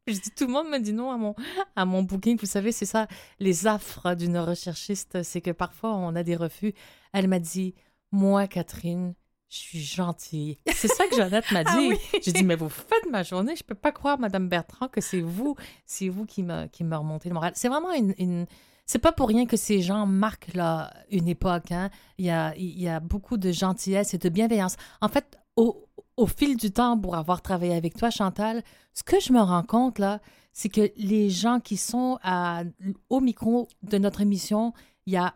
Je 0.06 0.12
dis, 0.12 0.30
tout 0.36 0.46
le 0.46 0.52
monde 0.52 0.68
me 0.68 0.78
dit 0.78 0.92
non 0.92 1.10
à 1.10 1.16
mon, 1.16 1.34
à 1.76 1.86
mon 1.86 2.02
booking. 2.02 2.36
Vous 2.38 2.46
savez, 2.46 2.72
c'est 2.72 2.84
ça, 2.84 3.06
les 3.40 3.66
affres 3.66 4.14
d'une 4.14 4.36
recherchiste, 4.36 5.22
c'est 5.22 5.40
que 5.40 5.50
parfois 5.50 5.94
on 5.94 6.14
a 6.14 6.22
des 6.22 6.36
refus. 6.36 6.74
Elle 7.14 7.26
m'a 7.26 7.38
dit, 7.38 7.74
moi, 8.12 8.46
Catherine, 8.46 9.14
je 9.54 9.58
suis 9.60 9.80
gentille. 9.82 10.58
C'est 10.74 10.88
ça 10.88 11.06
que 11.06 11.14
Jeannette 11.16 11.50
m'a 11.52 11.62
dit. 11.64 11.70
Ah 11.72 11.78
oui? 11.78 11.98
J'ai 12.22 12.32
dit, 12.32 12.42
mais 12.44 12.56
vous 12.56 12.68
faites 12.68 13.08
ma 13.10 13.22
journée. 13.22 13.54
Je 13.56 13.62
peux 13.62 13.74
pas 13.76 13.92
croire, 13.92 14.18
Madame 14.18 14.48
Bertrand, 14.48 14.88
que 14.88 15.00
c'est 15.00 15.20
vous, 15.20 15.54
c'est 15.86 16.08
vous 16.08 16.24
qui 16.26 16.42
me, 16.42 16.66
qui 16.66 16.82
me 16.84 16.96
remontez 16.96 17.28
le 17.28 17.34
moral. 17.34 17.52
C'est 17.54 17.68
vraiment 17.68 17.92
une, 17.92 18.14
une- 18.18 18.46
c'est 18.86 18.98
pas 18.98 19.12
pour 19.12 19.28
rien 19.28 19.46
que 19.46 19.56
ces 19.56 19.80
gens 19.80 20.06
marquent 20.06 20.52
là, 20.54 20.92
une 21.10 21.28
époque. 21.28 21.70
Hein. 21.72 21.88
Il, 22.18 22.26
y 22.26 22.30
a, 22.30 22.54
il 22.56 22.80
y 22.80 22.88
a 22.88 23.00
beaucoup 23.00 23.36
de 23.36 23.50
gentillesse 23.52 24.12
et 24.12 24.18
de 24.18 24.28
bienveillance. 24.28 24.76
En 25.00 25.08
fait, 25.08 25.38
au, 25.56 25.86
au 26.16 26.26
fil 26.26 26.56
du 26.56 26.70
temps, 26.72 26.98
pour 26.98 27.14
avoir 27.16 27.40
travaillé 27.40 27.74
avec 27.74 27.96
toi, 27.96 28.10
Chantal, 28.10 28.62
ce 28.92 29.02
que 29.02 29.20
je 29.20 29.32
me 29.32 29.40
rends 29.40 29.62
compte, 29.62 29.98
là, 29.98 30.20
c'est 30.52 30.68
que 30.68 30.90
les 30.96 31.30
gens 31.30 31.60
qui 31.60 31.76
sont 31.76 32.18
à, 32.22 32.62
au 33.08 33.20
micro 33.20 33.68
de 33.82 33.98
notre 33.98 34.20
émission, 34.20 34.72
il 35.06 35.14
y 35.14 35.16
a 35.16 35.34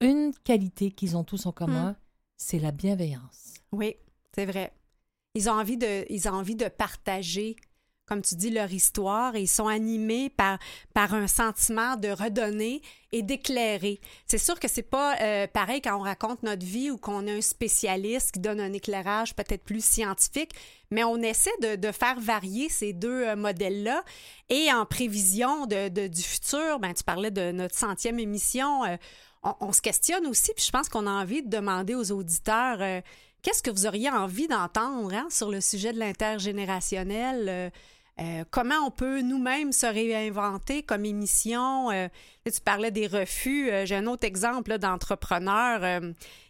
une 0.00 0.32
qualité 0.44 0.90
qu'ils 0.92 1.16
ont 1.16 1.24
tous 1.24 1.46
en 1.46 1.52
commun, 1.52 1.96
c'est 2.38 2.58
la 2.58 2.70
bienveillance. 2.70 3.54
Oui, 3.72 3.96
c'est 4.34 4.46
vrai. 4.46 4.72
Ils 5.34 5.50
ont 5.50 5.54
envie 5.54 5.76
de, 5.76 6.06
ils 6.08 6.28
ont 6.28 6.32
envie 6.32 6.54
de 6.56 6.68
partager, 6.68 7.56
comme 8.06 8.22
tu 8.22 8.34
dis, 8.36 8.48
leur 8.48 8.72
histoire 8.72 9.36
et 9.36 9.42
ils 9.42 9.48
sont 9.48 9.66
animés 9.66 10.30
par, 10.30 10.58
par 10.94 11.12
un 11.12 11.26
sentiment 11.26 11.96
de 11.96 12.08
redonner 12.08 12.80
et 13.12 13.22
d'éclairer. 13.22 14.00
C'est 14.26 14.38
sûr 14.38 14.58
que 14.58 14.68
c'est 14.68 14.82
pas 14.82 15.16
euh, 15.20 15.46
pareil 15.46 15.82
quand 15.82 15.96
on 15.96 16.02
raconte 16.02 16.42
notre 16.42 16.64
vie 16.64 16.90
ou 16.90 16.96
qu'on 16.96 17.26
a 17.26 17.32
un 17.32 17.40
spécialiste 17.40 18.32
qui 18.32 18.40
donne 18.40 18.60
un 18.60 18.72
éclairage 18.72 19.34
peut-être 19.34 19.64
plus 19.64 19.84
scientifique, 19.84 20.52
mais 20.90 21.04
on 21.04 21.16
essaie 21.18 21.50
de, 21.60 21.92
faire 21.92 22.18
varier 22.18 22.68
ces 22.70 22.92
deux 22.94 23.26
euh, 23.26 23.36
modèles-là. 23.36 24.02
Et 24.48 24.72
en 24.72 24.86
prévision 24.86 25.66
de- 25.66 26.08
du 26.08 26.22
futur, 26.22 26.78
ben, 26.78 26.94
tu 26.94 27.04
parlais 27.04 27.30
de 27.30 27.52
notre 27.52 27.76
centième 27.76 28.18
émission, 28.18 28.84
euh, 28.84 28.96
on, 29.42 29.54
on 29.60 29.72
se 29.72 29.80
questionne 29.80 30.26
aussi, 30.26 30.52
puis 30.54 30.64
je 30.64 30.70
pense 30.70 30.88
qu'on 30.88 31.06
a 31.06 31.10
envie 31.10 31.42
de 31.42 31.48
demander 31.48 31.94
aux 31.94 32.10
auditeurs 32.12 32.78
euh, 32.80 33.00
qu'est-ce 33.42 33.62
que 33.62 33.70
vous 33.70 33.86
auriez 33.86 34.10
envie 34.10 34.48
d'entendre 34.48 35.12
hein, 35.14 35.26
sur 35.30 35.50
le 35.50 35.60
sujet 35.60 35.92
de 35.92 35.98
l'intergénérationnel? 35.98 37.48
euh, 37.48 37.70
euh, 38.20 38.42
comment 38.50 38.74
on 38.84 38.90
peut 38.90 39.20
nous-mêmes 39.20 39.70
se 39.70 39.86
réinventer 39.86 40.82
comme 40.82 41.04
émission? 41.04 41.90
euh, 41.90 42.08
tu 42.44 42.60
parlais 42.64 42.90
des 42.90 43.06
refus. 43.06 43.70
euh, 43.70 43.86
J'ai 43.86 43.94
un 43.94 44.06
autre 44.08 44.26
exemple 44.26 44.76
d'entrepreneur. 44.78 46.02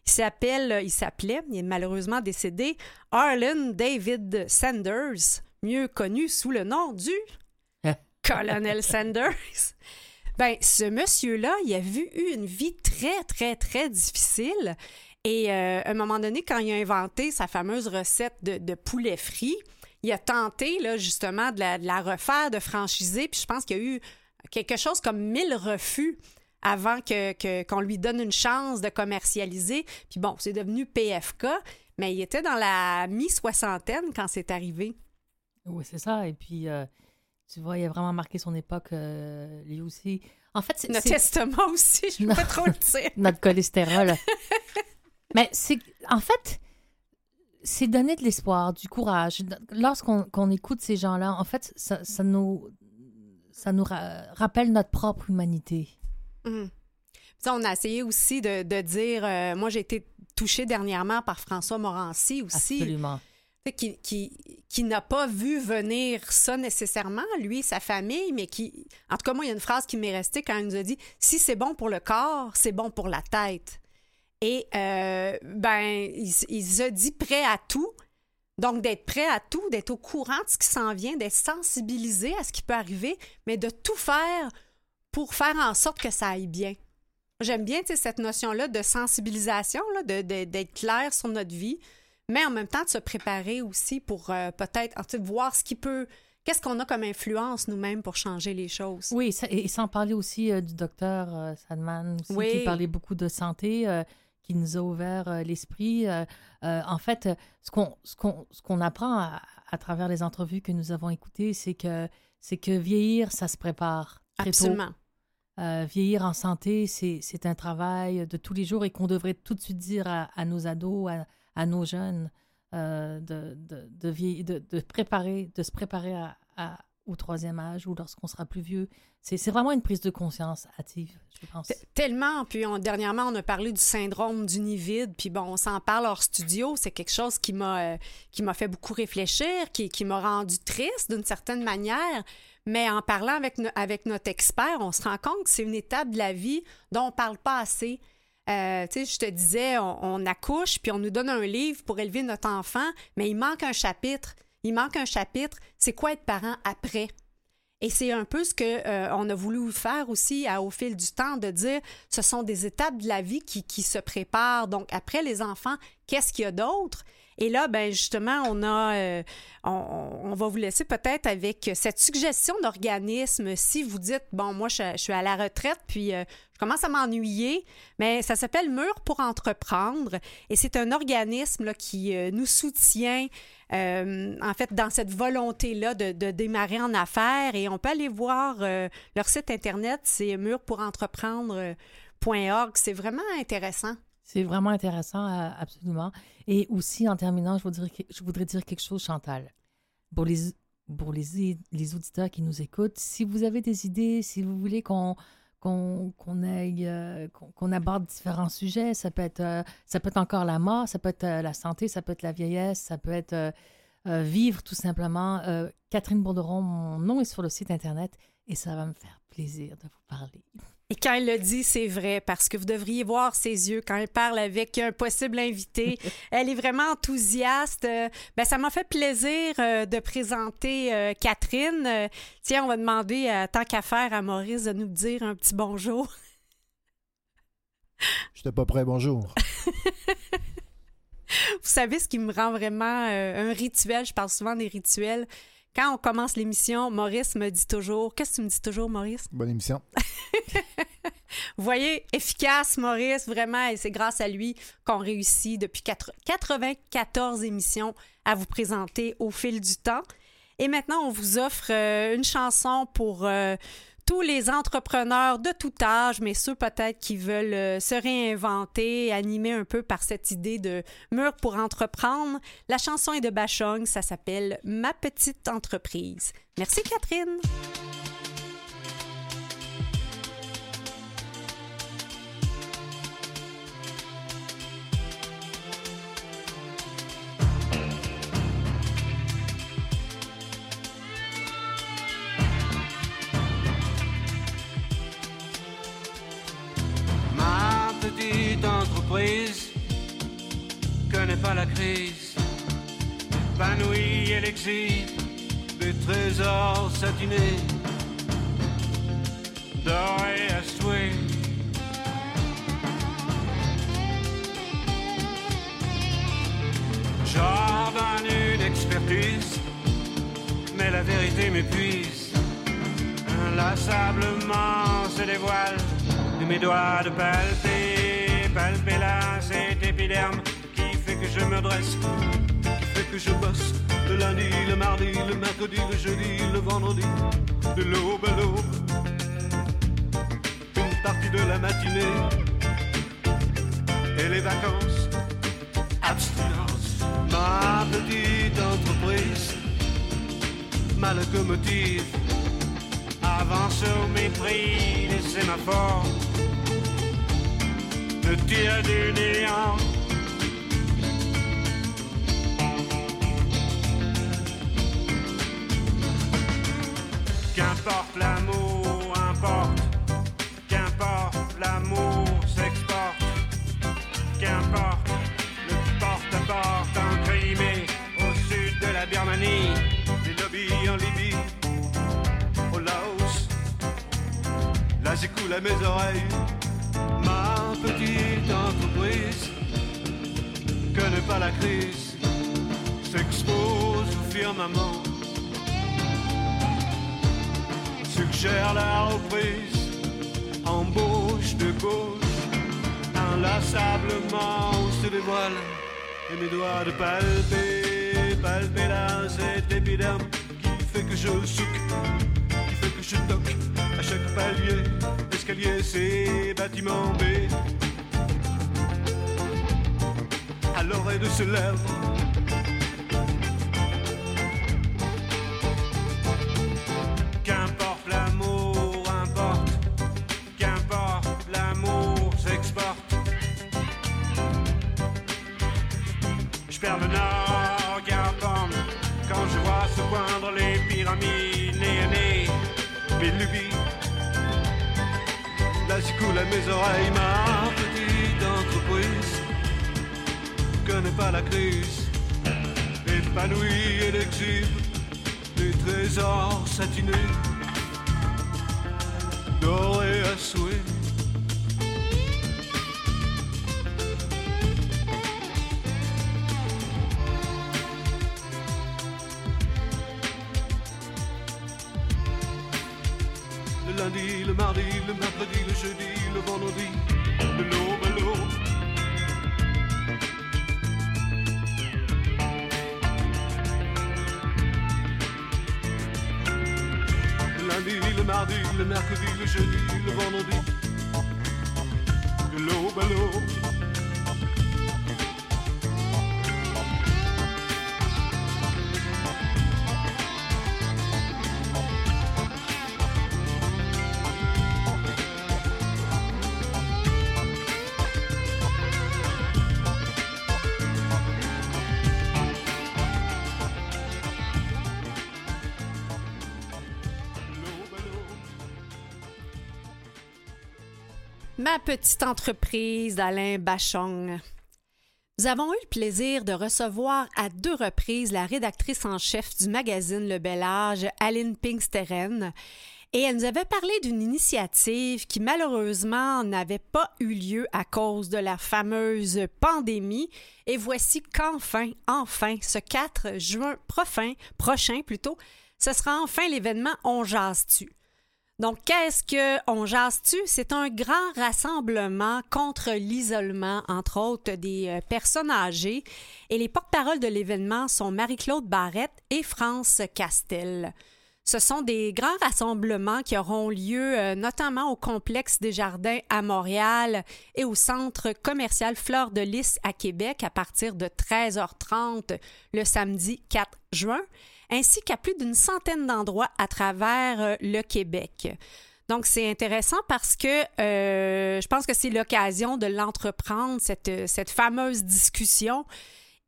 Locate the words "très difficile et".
13.57-15.51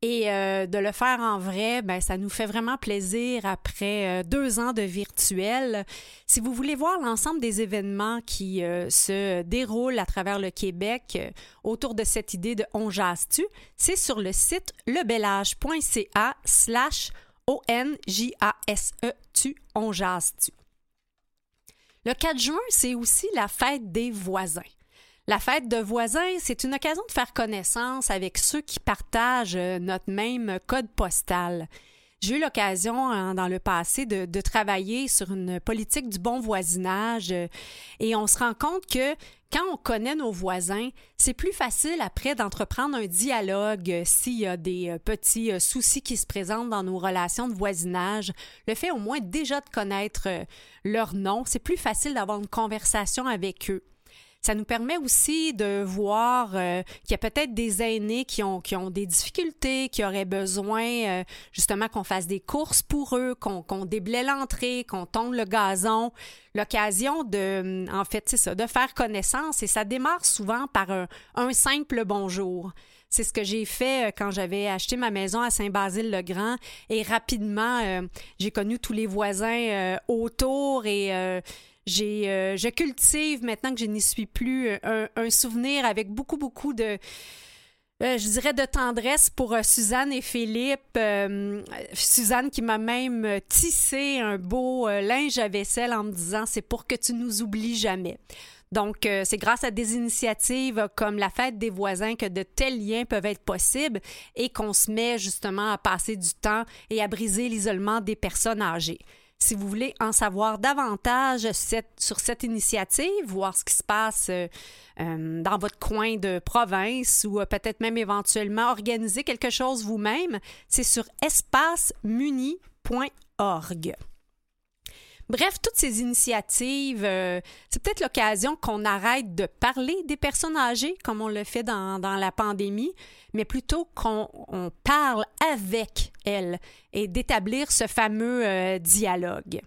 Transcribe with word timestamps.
Et 0.03 0.31
euh, 0.31 0.65
de 0.65 0.79
le 0.79 0.91
faire 0.91 1.19
en 1.19 1.37
vrai, 1.37 1.83
ben, 1.83 2.01
ça 2.01 2.17
nous 2.17 2.29
fait 2.29 2.47
vraiment 2.47 2.75
plaisir 2.75 3.45
après 3.45 4.07
euh, 4.07 4.23
deux 4.23 4.59
ans 4.59 4.73
de 4.73 4.81
virtuel. 4.81 5.85
Si 6.25 6.39
vous 6.39 6.53
voulez 6.53 6.73
voir 6.73 6.99
l'ensemble 6.99 7.39
des 7.39 7.61
événements 7.61 8.19
qui 8.25 8.63
euh, 8.63 8.89
se 8.89 9.43
déroulent 9.43 9.99
à 9.99 10.07
travers 10.07 10.39
le 10.39 10.49
Québec 10.49 11.17
euh, 11.17 11.29
autour 11.63 11.93
de 11.93 12.03
cette 12.03 12.33
idée 12.33 12.55
de 12.55 12.65
On 12.73 12.89
jase-tu, 12.89 13.45
c'est 13.77 13.95
sur 13.95 14.19
le 14.19 14.31
site 14.31 14.73
lebelage.ca 14.87 16.35
slash 16.45 17.11
O-N-J-A-S-E-tu, 17.51 19.55
on 19.75 19.91
jase-tu. 19.91 20.51
Le 22.05 22.13
4 22.13 22.39
juin, 22.39 22.55
c'est 22.69 22.95
aussi 22.95 23.27
la 23.35 23.49
fête 23.49 23.91
des 23.91 24.09
voisins. 24.09 24.61
La 25.27 25.37
fête 25.37 25.67
de 25.67 25.75
voisins, 25.75 26.39
c'est 26.39 26.63
une 26.63 26.75
occasion 26.75 27.03
de 27.05 27.11
faire 27.11 27.33
connaissance 27.33 28.09
avec 28.09 28.37
ceux 28.37 28.61
qui 28.61 28.79
partagent 28.79 29.57
euh, 29.57 29.79
notre 29.79 30.09
même 30.09 30.59
code 30.65 30.87
postal. 30.95 31.67
J'ai 32.23 32.37
eu 32.37 32.39
l'occasion 32.39 33.09
hein, 33.09 33.33
dans 33.33 33.47
le 33.47 33.57
passé 33.57 34.05
de, 34.05 34.41
travailler 34.41 35.07
sur 35.07 35.31
une 35.31 35.59
politique 35.59 36.07
du 36.07 36.19
bon 36.19 36.39
voisinage 36.39 37.31
euh, 37.31 37.47
et 37.99 38.15
on 38.15 38.27
se 38.27 38.37
rend 38.37 38.53
compte 38.53 38.85
que 38.85 39.15
quand 39.51 39.63
on 39.73 39.77
connaît 39.77 40.13
nos 40.13 40.31
voisins, 40.31 40.89
c'est 41.17 41.33
plus 41.33 41.51
facile 41.51 41.99
après 41.99 42.35
d'entreprendre 42.35 42.95
un 42.95 43.07
dialogue 43.07 43.89
euh, 43.89 44.03
s'il 44.05 44.37
y 44.37 44.45
a 44.45 44.55
des 44.55 44.89
euh, 44.89 44.99
petits 44.99 45.59
soucis 45.59 46.03
qui 46.03 46.15
se 46.15 46.27
présentent 46.27 46.69
dans 46.69 46.83
nos 46.83 46.99
relations 46.99 47.47
de 47.47 47.55
voisinage. 47.55 48.31
Le 48.67 48.75
fait 48.75 48.91
au 48.91 48.99
moins 48.99 49.19
déjà 49.19 49.59
de 49.59 49.69
connaître 49.69 50.27
leur 50.83 51.15
nom, 51.15 51.41
c'est 51.47 51.57
plus 51.57 51.77
facile 51.77 52.13
d'avoir 52.13 52.37
une 52.37 52.47
conversation 52.47 53.25
avec 53.25 53.71
eux. 53.71 53.81
Ça 54.43 54.55
nous 54.55 54.65
permet 54.65 54.97
aussi 54.97 55.53
de 55.53 55.83
voir 55.83 56.55
euh, 56.55 56.81
qu'il 57.03 57.11
y 57.11 57.13
a 57.13 57.19
peut-être 57.19 57.53
des 57.53 57.83
aînés 57.83 58.25
qui 58.25 58.41
ont, 58.41 58.59
qui 58.59 58.75
ont 58.75 58.89
des 58.89 59.05
difficultés, 59.05 59.87
qui 59.89 60.03
auraient 60.03 60.25
besoin 60.25 60.83
euh, 60.83 61.23
justement 61.51 61.87
qu'on 61.89 62.03
fasse 62.03 62.25
des 62.25 62.39
courses 62.39 62.81
pour 62.81 63.15
eux, 63.15 63.35
qu'on 63.35 63.61
qu'on 63.61 63.85
déblaye 63.85 64.25
l'entrée, 64.25 64.83
qu'on 64.89 65.05
tonde 65.05 65.35
le 65.35 65.45
gazon. 65.45 66.11
L'occasion 66.55 67.23
de, 67.23 67.85
en 67.93 68.03
fait, 68.03 68.23
c'est 68.25 68.37
ça, 68.37 68.55
de 68.55 68.65
faire 68.65 68.95
connaissance 68.95 69.61
et 69.61 69.67
ça 69.67 69.85
démarre 69.85 70.25
souvent 70.25 70.65
par 70.65 70.89
un, 70.89 71.53
simple 71.53 72.03
bonjour. 72.03 72.71
C'est 73.09 73.23
ce 73.23 73.33
que 73.33 73.43
j'ai 73.43 73.65
fait 73.65 74.07
euh, 74.07 74.11
quand 74.17 74.31
j'avais 74.31 74.67
acheté 74.67 74.97
ma 74.97 75.11
maison 75.11 75.41
à 75.41 75.51
Saint-Basile-le-Grand 75.51 76.55
et 76.89 77.03
rapidement, 77.03 78.01
j'ai 78.39 78.51
connu 78.51 78.79
tous 78.79 78.93
les 78.93 79.05
voisins 79.05 79.97
autour 80.07 80.85
et 80.85 81.13
euh, 81.13 81.41
j'ai, 81.85 82.29
euh, 82.29 82.57
je 82.57 82.69
cultive 82.69 83.43
maintenant 83.43 83.73
que 83.73 83.79
je 83.79 83.85
n'y 83.85 84.01
suis 84.01 84.25
plus 84.25 84.69
un, 84.83 85.07
un, 85.15 85.29
souvenir 85.29 85.85
avec 85.85 86.09
beaucoup, 86.09 86.37
beaucoup 86.37 86.73
de, 86.73 86.97
euh, 88.03 88.17
je 88.17 88.29
dirais, 88.29 88.53
de 88.53 88.65
tendresse 88.65 89.29
pour 89.29 89.53
euh, 89.53 89.63
Suzanne 89.63 90.13
et 90.13 90.21
Philippe. 90.21 90.97
Euh, 90.97 91.61
Suzanne 91.93 92.49
qui 92.49 92.61
m'a 92.61 92.77
même 92.77 93.39
tissé 93.49 94.19
un 94.19 94.37
beau 94.37 94.87
linge 94.87 95.37
à 95.37 95.47
vaisselle 95.47 95.93
en 95.93 96.03
me 96.03 96.11
disant 96.11 96.45
c'est 96.45 96.61
pour 96.61 96.85
que 96.85 96.95
tu 96.95 97.13
nous 97.13 97.41
oublies 97.41 97.75
jamais. 97.75 98.17
Donc, 98.71 99.05
euh, 99.05 99.23
c'est 99.25 99.37
grâce 99.37 99.65
à 99.65 99.71
des 99.71 99.95
initiatives 99.95 100.87
comme 100.95 101.17
la 101.17 101.29
fête 101.29 101.57
des 101.57 101.69
voisins 101.69 102.15
que 102.15 102.25
de 102.25 102.43
tels 102.43 102.85
liens 102.85 103.03
peuvent 103.03 103.25
être 103.25 103.43
possibles 103.43 103.99
et 104.35 104.49
qu'on 104.49 104.71
se 104.71 104.89
met 104.89 105.19
justement 105.19 105.73
à 105.73 105.77
passer 105.77 106.15
du 106.15 106.33
temps 106.33 106.63
et 106.89 107.01
à 107.01 107.07
briser 107.09 107.49
l'isolement 107.49 107.99
des 107.99 108.15
personnes 108.15 108.61
âgées. 108.61 108.99
Si 109.41 109.55
vous 109.55 109.67
voulez 109.67 109.95
en 109.99 110.11
savoir 110.11 110.59
davantage 110.59 111.51
sur 111.51 112.19
cette 112.19 112.43
initiative, 112.43 113.25
voir 113.25 113.57
ce 113.57 113.65
qui 113.65 113.73
se 113.73 113.83
passe 113.83 114.27
euh, 114.29 114.47
euh, 114.99 115.41
dans 115.41 115.57
votre 115.57 115.79
coin 115.79 116.17
de 116.17 116.37
province 116.37 117.25
ou 117.27 117.39
peut-être 117.49 117.79
même 117.79 117.97
éventuellement 117.97 118.69
organiser 118.69 119.23
quelque 119.23 119.49
chose 119.49 119.83
vous-même, 119.83 120.39
c'est 120.67 120.83
sur 120.83 121.05
espacemuni.org. 121.25 123.95
Bref, 125.31 125.61
toutes 125.61 125.77
ces 125.77 126.01
initiatives, 126.01 127.05
euh, 127.05 127.39
c'est 127.69 127.81
peut-être 127.81 128.01
l'occasion 128.01 128.57
qu'on 128.57 128.83
arrête 128.83 129.33
de 129.33 129.45
parler 129.45 129.95
des 130.05 130.17
personnes 130.17 130.57
âgées 130.57 130.93
comme 131.05 131.21
on 131.21 131.29
le 131.29 131.45
fait 131.45 131.63
dans, 131.63 132.01
la 132.01 132.31
pandémie, 132.33 132.91
mais 133.33 133.45
plutôt 133.45 133.87
qu'on 133.95 134.27
parle 134.83 135.23
avec 135.53 136.11
elles 136.25 136.59
et 136.91 137.07
d'établir 137.07 137.71
ce 137.71 137.87
fameux 137.87 138.45
euh, 138.45 138.77
dialogue. 138.77 139.61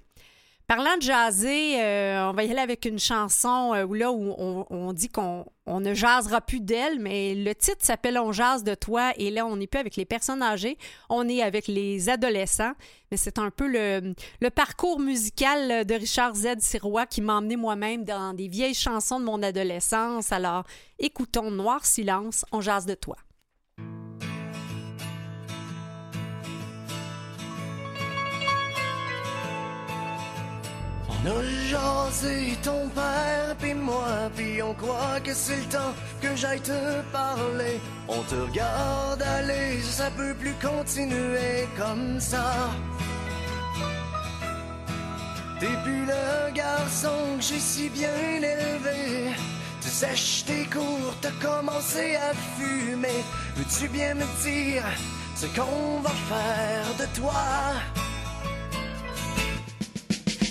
Parlant 0.66 0.96
de 0.96 1.02
jaser, 1.02 1.78
euh, 1.78 2.30
on 2.30 2.32
va 2.32 2.42
y 2.42 2.50
aller 2.50 2.58
avec 2.58 2.86
une 2.86 2.98
chanson 2.98 3.74
euh, 3.74 3.84
où 3.84 4.34
on, 4.70 4.92
dit 4.94 5.10
qu'on 5.10 5.44
ne 5.66 5.92
jasera 5.92 6.40
plus 6.40 6.60
d'elle, 6.60 6.98
mais 7.00 7.34
le 7.34 7.54
titre 7.54 7.80
s'appelle 7.80 8.16
On 8.16 8.32
jase 8.32 8.64
de 8.64 8.74
toi 8.74 9.12
et 9.18 9.30
là 9.30 9.44
on 9.44 9.56
n'est 9.56 9.66
plus 9.66 9.78
avec 9.78 9.96
les 9.96 10.06
personnes 10.06 10.42
âgées, 10.42 10.78
on 11.10 11.28
est 11.28 11.42
avec 11.42 11.68
les 11.68 12.08
adolescents. 12.08 12.72
Mais 13.10 13.18
c'est 13.18 13.38
un 13.38 13.50
peu 13.50 13.66
le, 13.66 14.14
le, 14.40 14.50
parcours 14.50 15.00
musical 15.00 15.84
de 15.84 15.94
Richard 15.94 16.34
Z. 16.34 16.60
Sirois 16.60 17.04
qui 17.04 17.20
m'a 17.20 17.34
emmené 17.34 17.56
moi-même 17.56 18.04
dans 18.04 18.32
des 18.32 18.48
vieilles 18.48 18.72
chansons 18.72 19.20
de 19.20 19.24
mon 19.26 19.42
adolescence. 19.42 20.32
Alors 20.32 20.64
écoutons 20.98 21.50
Noir 21.50 21.84
Silence, 21.84 22.46
On 22.52 22.62
jase 22.62 22.86
de 22.86 22.94
toi. 22.94 23.16
On 31.24 31.26
a 31.26 31.42
jasé 31.70 32.58
ton 32.62 32.88
père 32.90 33.56
puis 33.58 33.72
moi 33.72 34.30
puis 34.36 34.62
on 34.62 34.74
croit 34.74 35.20
que 35.24 35.32
c'est 35.32 35.56
le 35.56 35.64
temps 35.64 35.94
que 36.20 36.36
j'aille 36.36 36.60
te 36.60 37.00
parler. 37.12 37.80
On 38.08 38.20
te 38.22 38.34
regarde 38.34 39.22
aller, 39.22 39.80
ça 39.80 40.10
peut 40.10 40.34
plus 40.34 40.54
continuer 40.60 41.66
comme 41.78 42.20
ça. 42.20 42.70
T'es 45.60 45.74
plus 45.82 46.04
le 46.04 46.52
garçon 46.52 47.36
que 47.38 47.42
j'ai 47.42 47.60
si 47.60 47.88
bien 47.88 48.14
élevé. 48.36 49.34
Tu 49.80 49.88
sèches 49.88 50.44
tes 50.44 50.64
cours, 50.66 51.14
t'as 51.22 51.30
commencé 51.40 52.16
à 52.16 52.34
fumer. 52.58 53.24
Veux-tu 53.56 53.88
bien 53.88 54.14
me 54.14 54.26
dire 54.42 54.84
ce 55.36 55.46
qu'on 55.46 56.00
va 56.00 56.10
faire 56.10 56.86
de 56.98 57.18
toi? 57.18 57.32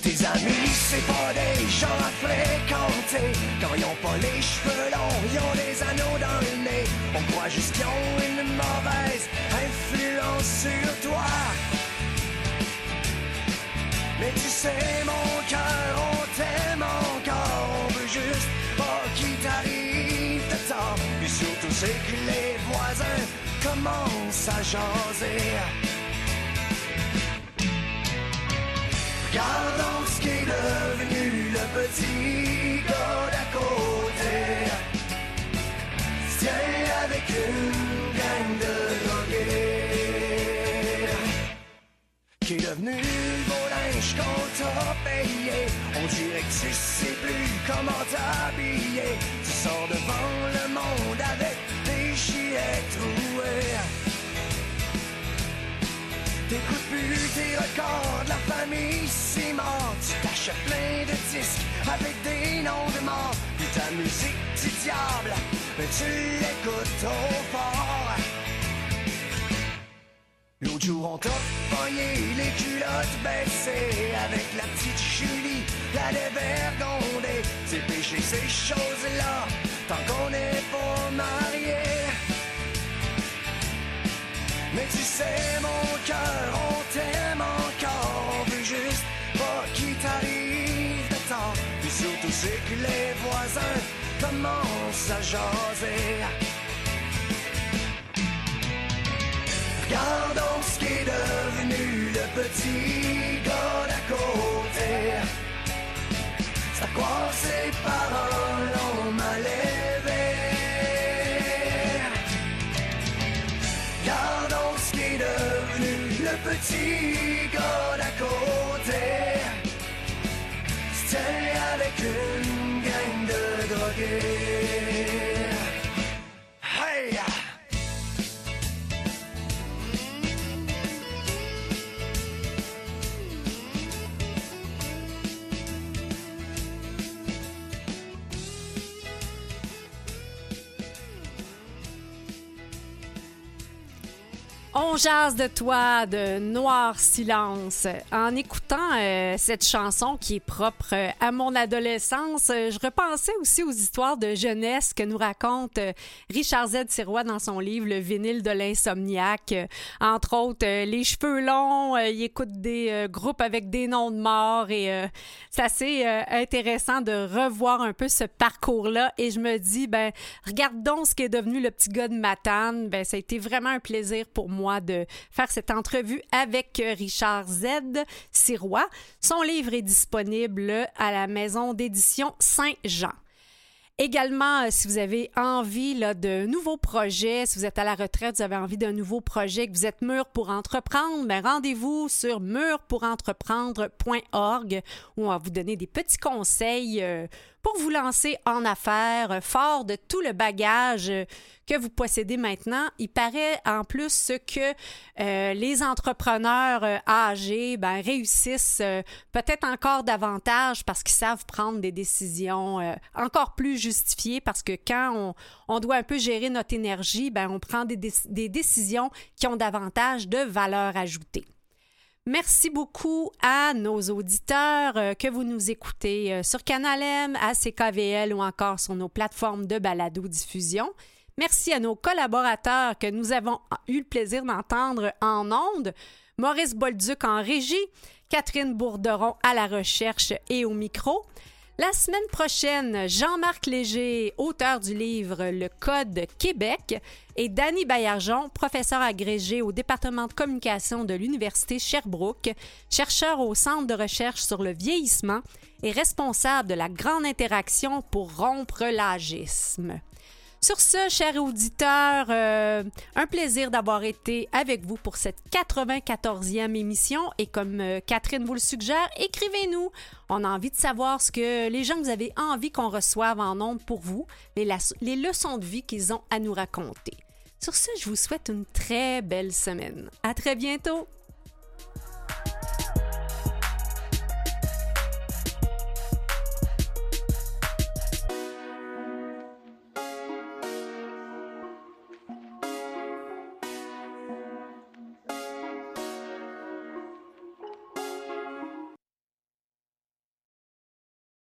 Tes 0.03 0.25
amis, 0.25 0.67
c'est 0.67 1.05
pas 1.07 1.31
des 1.33 1.65
gens 1.69 1.87
à 1.87 2.11
fréquenter. 2.21 3.31
Quand 3.61 3.73
ils 3.77 3.85
ont 3.85 3.95
pas 4.01 4.17
les 4.17 4.41
cheveux 4.41 4.91
longs, 4.91 5.21
ils 5.31 5.39
ont 5.39 5.55
des 5.55 5.81
anneaux 5.81 6.17
dans 6.19 6.39
le 6.41 6.63
nez. 6.65 6.83
On 7.15 7.31
croit 7.31 7.47
juste 7.47 7.71
qu'ils 7.73 7.85
ont 7.85 8.19
une 8.19 8.43
mauvaise 8.51 9.29
influence 9.65 10.49
sur 10.63 11.09
toi. 11.09 11.23
Mais 14.19 14.31
tu 14.35 14.49
sais, 14.49 15.05
mon 15.05 15.41
cœur, 15.47 15.95
on 16.11 16.17
t'aime 16.35 16.83
encore. 16.83 17.69
On 17.85 17.93
veut 17.93 18.07
juste 18.07 18.49
pas 18.75 19.03
qu'il 19.15 19.37
t'arrive 19.37 20.43
de 20.51 20.59
temps. 20.67 20.95
Et 21.23 21.29
surtout, 21.29 21.71
c'est 21.71 21.97
que 22.07 22.17
les 22.27 22.57
voisins 22.67 23.23
commencent 23.63 24.49
à 24.49 24.61
jaser. 24.63 25.92
Regardons 29.33 30.05
ce 30.05 30.21
qui 30.21 30.29
est 30.29 30.45
devenu 30.45 31.49
le 31.49 31.63
petit 31.73 32.85
gars 32.87 33.25
d'à 33.31 33.45
côté. 33.57 34.35
Tiens 36.37 36.69
avec 37.03 37.25
une 37.29 37.73
gang 38.13 38.51
de 38.61 38.75
drogués. 39.07 39.97
Qui 42.41 42.53
est 42.53 42.57
devenu 42.57 42.91
le 42.91 43.43
beau 43.49 43.65
linge 43.73 44.11
qu'on 44.17 44.41
t'a 44.59 44.95
payé. 45.03 45.57
On 45.95 46.05
dirait 46.05 46.41
que 46.41 46.53
tu 46.61 46.71
sais 46.71 47.15
plus 47.23 47.45
comment 47.65 48.03
t'habiller. 48.11 49.17
Tu 49.43 49.51
sors 49.51 49.87
devant 49.89 50.29
le 50.57 50.65
monde 50.75 51.21
avec 51.33 51.42
T'écoutes 56.53 56.87
plus 56.91 57.29
tes 57.33 57.55
records 57.57 58.23
la 58.27 58.35
famille 58.53 59.07
Simon 59.07 59.63
Tu 60.05 60.13
t'achètes 60.21 60.63
plein 60.67 61.01
de 61.01 61.17
disques 61.33 61.65
avec 61.81 62.13
des 62.21 62.61
noms 62.61 62.91
de 62.95 63.03
morts. 63.03 63.33
Puis 63.57 63.65
ta 63.73 63.89
musique 63.95 64.37
du 64.61 64.69
diable, 64.83 65.33
mais 65.79 65.87
tu 65.97 66.11
l'écoutes 66.43 66.97
trop 67.01 67.41
fort. 67.51 68.15
L'autre 70.61 70.85
jour 70.85 71.13
on 71.15 71.17
t'a 71.17 71.29
pogné 71.71 72.13
les 72.37 72.51
culottes 72.61 73.17
baissées. 73.23 74.13
Avec 74.23 74.45
la 74.55 74.67
petite 74.75 75.01
Julie, 75.01 75.63
la 75.95 76.11
dévergondée 76.11 77.41
C'est 77.65 77.83
péché 77.87 78.21
ces 78.21 78.47
choses-là, 78.47 79.47
tant 79.87 80.03
qu'on 80.05 80.29
n'est 80.29 80.61
pas 80.71 81.09
mariés 81.17 82.02
mais 84.75 84.87
tu 84.91 84.97
sais, 84.97 85.59
mon 85.61 85.97
cœur, 86.05 86.45
on 86.69 86.81
t'aime 86.93 87.41
encore. 87.41 88.35
On 88.39 88.49
veut 88.49 88.63
juste 88.63 89.05
pas 89.33 89.63
qu'il 89.73 89.95
t'arrive 89.95 91.07
de 91.09 91.19
temps. 91.29 91.53
Puis 91.81 91.89
surtout, 91.89 92.31
c'est 92.31 92.59
que 92.67 92.75
les 92.87 93.13
voisins 93.25 93.79
commencent 94.19 95.11
à 95.11 95.21
jaser. 95.21 96.23
Regardons 99.85 100.61
ce 100.61 100.79
qui 100.79 100.85
est 100.85 101.05
devenu 101.05 102.11
le 102.17 102.41
petit 102.41 103.43
gars 103.45 103.85
d'à 103.89 104.01
côté. 104.15 104.91
C'est 106.73 106.83
à 106.83 106.87
quoi 106.95 107.29
ses 107.31 107.71
paroles 107.83 108.73
ont 108.87 109.11
mal 109.11 109.43
petit 116.63 117.49
gars 117.51 117.97
d'à 117.97 118.11
côté. 118.23 119.03
C'était 120.93 121.17
avec 121.73 121.95
une 121.99 123.25
de 123.27 123.73
drogués 123.73 124.42
On 144.93 144.97
jase 144.97 145.35
de 145.35 145.47
toi 145.47 146.05
de 146.05 146.37
Noir 146.37 146.99
Silence. 146.99 147.87
En 148.11 148.35
écoutant 148.35 148.91
euh, 148.95 149.33
cette 149.39 149.65
chanson 149.65 150.17
qui 150.21 150.35
est 150.35 150.39
propre 150.39 150.93
euh, 150.93 151.09
à 151.19 151.31
mon 151.31 151.55
adolescence, 151.55 152.51
euh, 152.51 152.69
je 152.69 152.77
repensais 152.77 153.31
aussi 153.41 153.63
aux 153.63 153.71
histoires 153.71 154.17
de 154.17 154.35
jeunesse 154.35 154.93
que 154.93 155.01
nous 155.01 155.17
raconte 155.17 155.79
Richard 156.29 156.67
Z. 156.67 156.83
Sirois 156.89 157.23
dans 157.23 157.39
son 157.39 157.59
livre 157.59 157.87
Le 157.87 157.97
vinyle 157.97 158.43
de 158.43 158.51
l'insomniaque. 158.51 159.55
Entre 159.99 160.35
autres, 160.35 160.67
les 160.85 161.03
cheveux 161.03 161.41
longs, 161.43 161.97
il 161.97 162.21
écoute 162.21 162.51
des 162.51 163.07
groupes 163.09 163.41
avec 163.41 163.71
des 163.71 163.87
noms 163.87 164.11
de 164.11 164.17
morts 164.17 164.69
et 164.69 165.07
c'est 165.49 165.63
assez 165.63 166.05
intéressant 166.29 167.01
de 167.01 167.11
revoir 167.11 167.81
un 167.81 167.93
peu 167.93 168.07
ce 168.07 168.25
parcours-là 168.25 169.11
et 169.17 169.31
je 169.31 169.39
me 169.39 169.57
dis, 169.57 169.87
ben, 169.87 170.11
regardons 170.45 171.03
ce 171.03 171.15
qui 171.15 171.23
est 171.23 171.29
devenu 171.29 171.61
le 171.61 171.71
petit 171.71 171.89
gars 171.89 172.07
de 172.07 172.15
Matane. 172.15 172.89
Ben, 172.89 173.03
ça 173.03 173.17
a 173.17 173.19
été 173.19 173.39
vraiment 173.39 173.69
un 173.69 173.79
plaisir 173.79 174.25
pour 174.31 174.49
moi 174.49 174.81
de 174.83 175.05
faire 175.31 175.51
cette 175.51 175.71
entrevue 175.71 176.21
avec 176.31 176.81
Richard 176.97 177.47
Z. 177.47 177.65
Sirois. 178.31 178.87
Son 179.19 179.41
livre 179.41 179.73
est 179.73 179.81
disponible 179.81 180.87
à 180.97 181.11
la 181.11 181.27
maison 181.27 181.73
d'édition 181.73 182.33
Saint-Jean. 182.39 183.13
Également, 183.99 184.63
euh, 184.63 184.69
si 184.71 184.87
vous 184.87 184.97
avez 184.97 185.29
envie 185.35 185.93
là, 185.93 186.15
de 186.15 186.47
nouveaux 186.47 186.77
projets, 186.77 187.45
si 187.45 187.59
vous 187.59 187.65
êtes 187.65 187.77
à 187.77 187.83
la 187.83 187.93
retraite, 187.93 188.37
vous 188.37 188.41
avez 188.41 188.55
envie 188.55 188.77
d'un 188.77 188.91
nouveau 188.91 189.21
projet, 189.21 189.67
que 189.67 189.73
vous 189.73 189.85
êtes 189.85 190.01
mûr 190.01 190.25
pour 190.25 190.49
entreprendre, 190.49 191.27
ben 191.27 191.45
rendez-vous 191.45 192.09
sur 192.09 192.39
mûrpourentreprendre.org 192.39 194.81
où 195.15 195.25
on 195.25 195.29
va 195.29 195.37
vous 195.37 195.51
donner 195.51 195.75
des 195.75 195.85
petits 195.85 196.17
conseils 196.17 197.03
euh, 197.03 197.27
pour 197.61 197.77
vous 197.77 197.91
lancer 197.91 198.35
en 198.47 198.65
affaires, 198.65 199.43
fort 199.43 199.85
de 199.85 199.95
tout 199.95 200.21
le 200.21 200.33
bagage 200.33 201.11
que 201.67 201.77
vous 201.77 201.89
possédez 201.89 202.37
maintenant. 202.37 202.87
Il 202.99 203.09
paraît 203.09 203.59
en 203.65 203.83
plus 203.83 204.31
que 204.47 204.73
euh, 205.19 205.53
les 205.53 205.81
entrepreneurs 205.81 206.83
euh, 206.83 206.97
âgés 207.07 207.77
ben, 207.77 208.01
réussissent 208.01 208.81
euh, 208.81 209.01
peut-être 209.31 209.65
encore 209.65 210.03
davantage 210.03 210.83
parce 210.83 211.03
qu'ils 211.03 211.15
savent 211.15 211.45
prendre 211.45 211.79
des 211.79 211.91
décisions 211.91 212.79
encore 213.15 213.55
plus 213.55 213.77
justifiées 213.77 214.41
parce 214.41 214.63
que 214.63 214.73
quand 214.73 215.35
on, 215.67 215.79
doit 215.79 215.97
un 215.97 216.03
peu 216.03 216.17
gérer 216.17 216.49
notre 216.49 216.73
énergie, 216.73 217.31
ben, 217.31 217.49
on 217.49 217.59
prend 217.59 217.85
des, 217.85 217.95
décisions 218.49 219.09
qui 219.35 219.47
ont 219.47 219.55
davantage 219.55 220.27
de 220.27 220.39
valeur 220.39 220.95
ajoutée. 220.97 221.45
Merci 222.25 222.69
beaucoup 222.69 223.31
à 223.41 223.73
nos 223.73 224.01
auditeurs 224.01 224.93
que 225.17 225.29
vous 225.29 225.43
nous 225.43 225.71
écoutez 225.71 226.41
sur 226.43 226.63
Canal 226.63 227.01
M, 227.01 227.37
à 227.41 227.53
CKVL 227.53 228.33
ou 228.33 228.41
encore 228.41 228.79
sur 228.79 228.95
nos 228.95 229.09
plateformes 229.09 229.65
de 229.65 229.77
balado-diffusion. 229.77 230.89
Merci 231.37 231.73
à 231.73 231.79
nos 231.79 231.95
collaborateurs 231.95 232.97
que 232.99 233.09
nous 233.09 233.31
avons 233.31 233.59
eu 233.87 233.99
le 233.99 234.03
plaisir 234.03 234.43
d'entendre 234.43 235.13
en 235.19 235.51
ondes. 235.51 235.91
Maurice 236.37 236.75
Bolduc 236.75 237.23
en 237.23 237.41
régie, 237.41 237.75
Catherine 238.29 238.75
Bourderon 238.75 239.35
à 239.41 239.55
la 239.55 239.65
recherche 239.65 240.33
et 240.49 240.63
au 240.63 240.71
micro. 240.71 241.25
La 241.79 241.91
semaine 241.91 242.27
prochaine, 242.31 243.09
Jean-Marc 243.09 243.65
Léger, 243.65 244.35
auteur 244.37 244.79
du 244.79 244.93
livre 244.93 245.45
Le 245.45 245.69
Code 245.79 246.27
Québec, 246.37 247.01
et 247.35 247.49
Danny 247.49 247.83
Baillargeon, 247.85 248.49
professeur 248.49 249.01
agrégé 249.01 249.63
au 249.63 249.71
département 249.71 250.27
de 250.27 250.33
communication 250.33 251.03
de 251.03 251.15
l'Université 251.15 251.79
Sherbrooke, 251.79 252.53
chercheur 252.91 253.39
au 253.39 253.55
Centre 253.55 253.87
de 253.87 253.95
recherche 253.95 254.41
sur 254.41 254.61
le 254.61 254.73
vieillissement 254.73 255.41
et 255.81 255.89
responsable 255.89 256.69
de 256.69 256.75
la 256.75 256.89
grande 256.89 257.25
interaction 257.25 258.03
pour 258.03 258.35
rompre 258.37 258.83
l'agisme. 258.83 259.99
Sur 260.63 260.79
ce, 260.79 261.09
chers 261.09 261.35
auditeurs, 261.43 262.27
euh, 262.29 262.85
un 263.17 263.27
plaisir 263.27 263.69
d'avoir 263.69 264.05
été 264.05 264.47
avec 264.53 264.85
vous 264.85 264.95
pour 264.95 265.17
cette 265.17 265.35
94e 265.51 266.73
émission. 266.77 267.19
Et 267.37 267.47
comme 267.47 267.81
euh, 267.81 267.99
Catherine 267.99 268.45
vous 268.45 268.53
le 268.53 268.61
suggère, 268.61 269.09
écrivez-nous. 269.17 269.91
On 270.29 270.45
a 270.45 270.47
envie 270.47 270.71
de 270.71 270.77
savoir 270.77 271.19
ce 271.19 271.33
que 271.33 271.67
les 271.69 271.83
gens 271.83 271.97
vous 271.97 272.07
avez 272.07 272.31
envie 272.37 272.71
qu'on 272.71 272.87
reçoive 272.87 273.41
en 273.41 273.55
nombre 273.55 273.81
pour 273.83 273.99
vous, 273.99 274.25
les, 274.55 274.65
les 275.01 275.17
leçons 275.17 275.57
de 275.57 275.65
vie 275.65 275.83
qu'ils 275.83 276.13
ont 276.13 276.21
à 276.29 276.39
nous 276.39 276.53
raconter. 276.53 277.17
Sur 277.61 277.75
ce, 277.75 277.89
je 277.99 278.07
vous 278.07 278.15
souhaite 278.15 278.47
une 278.47 278.63
très 278.63 279.21
belle 279.21 279.51
semaine. 279.51 280.09
À 280.23 280.33
très 280.33 280.55
bientôt! 280.55 281.09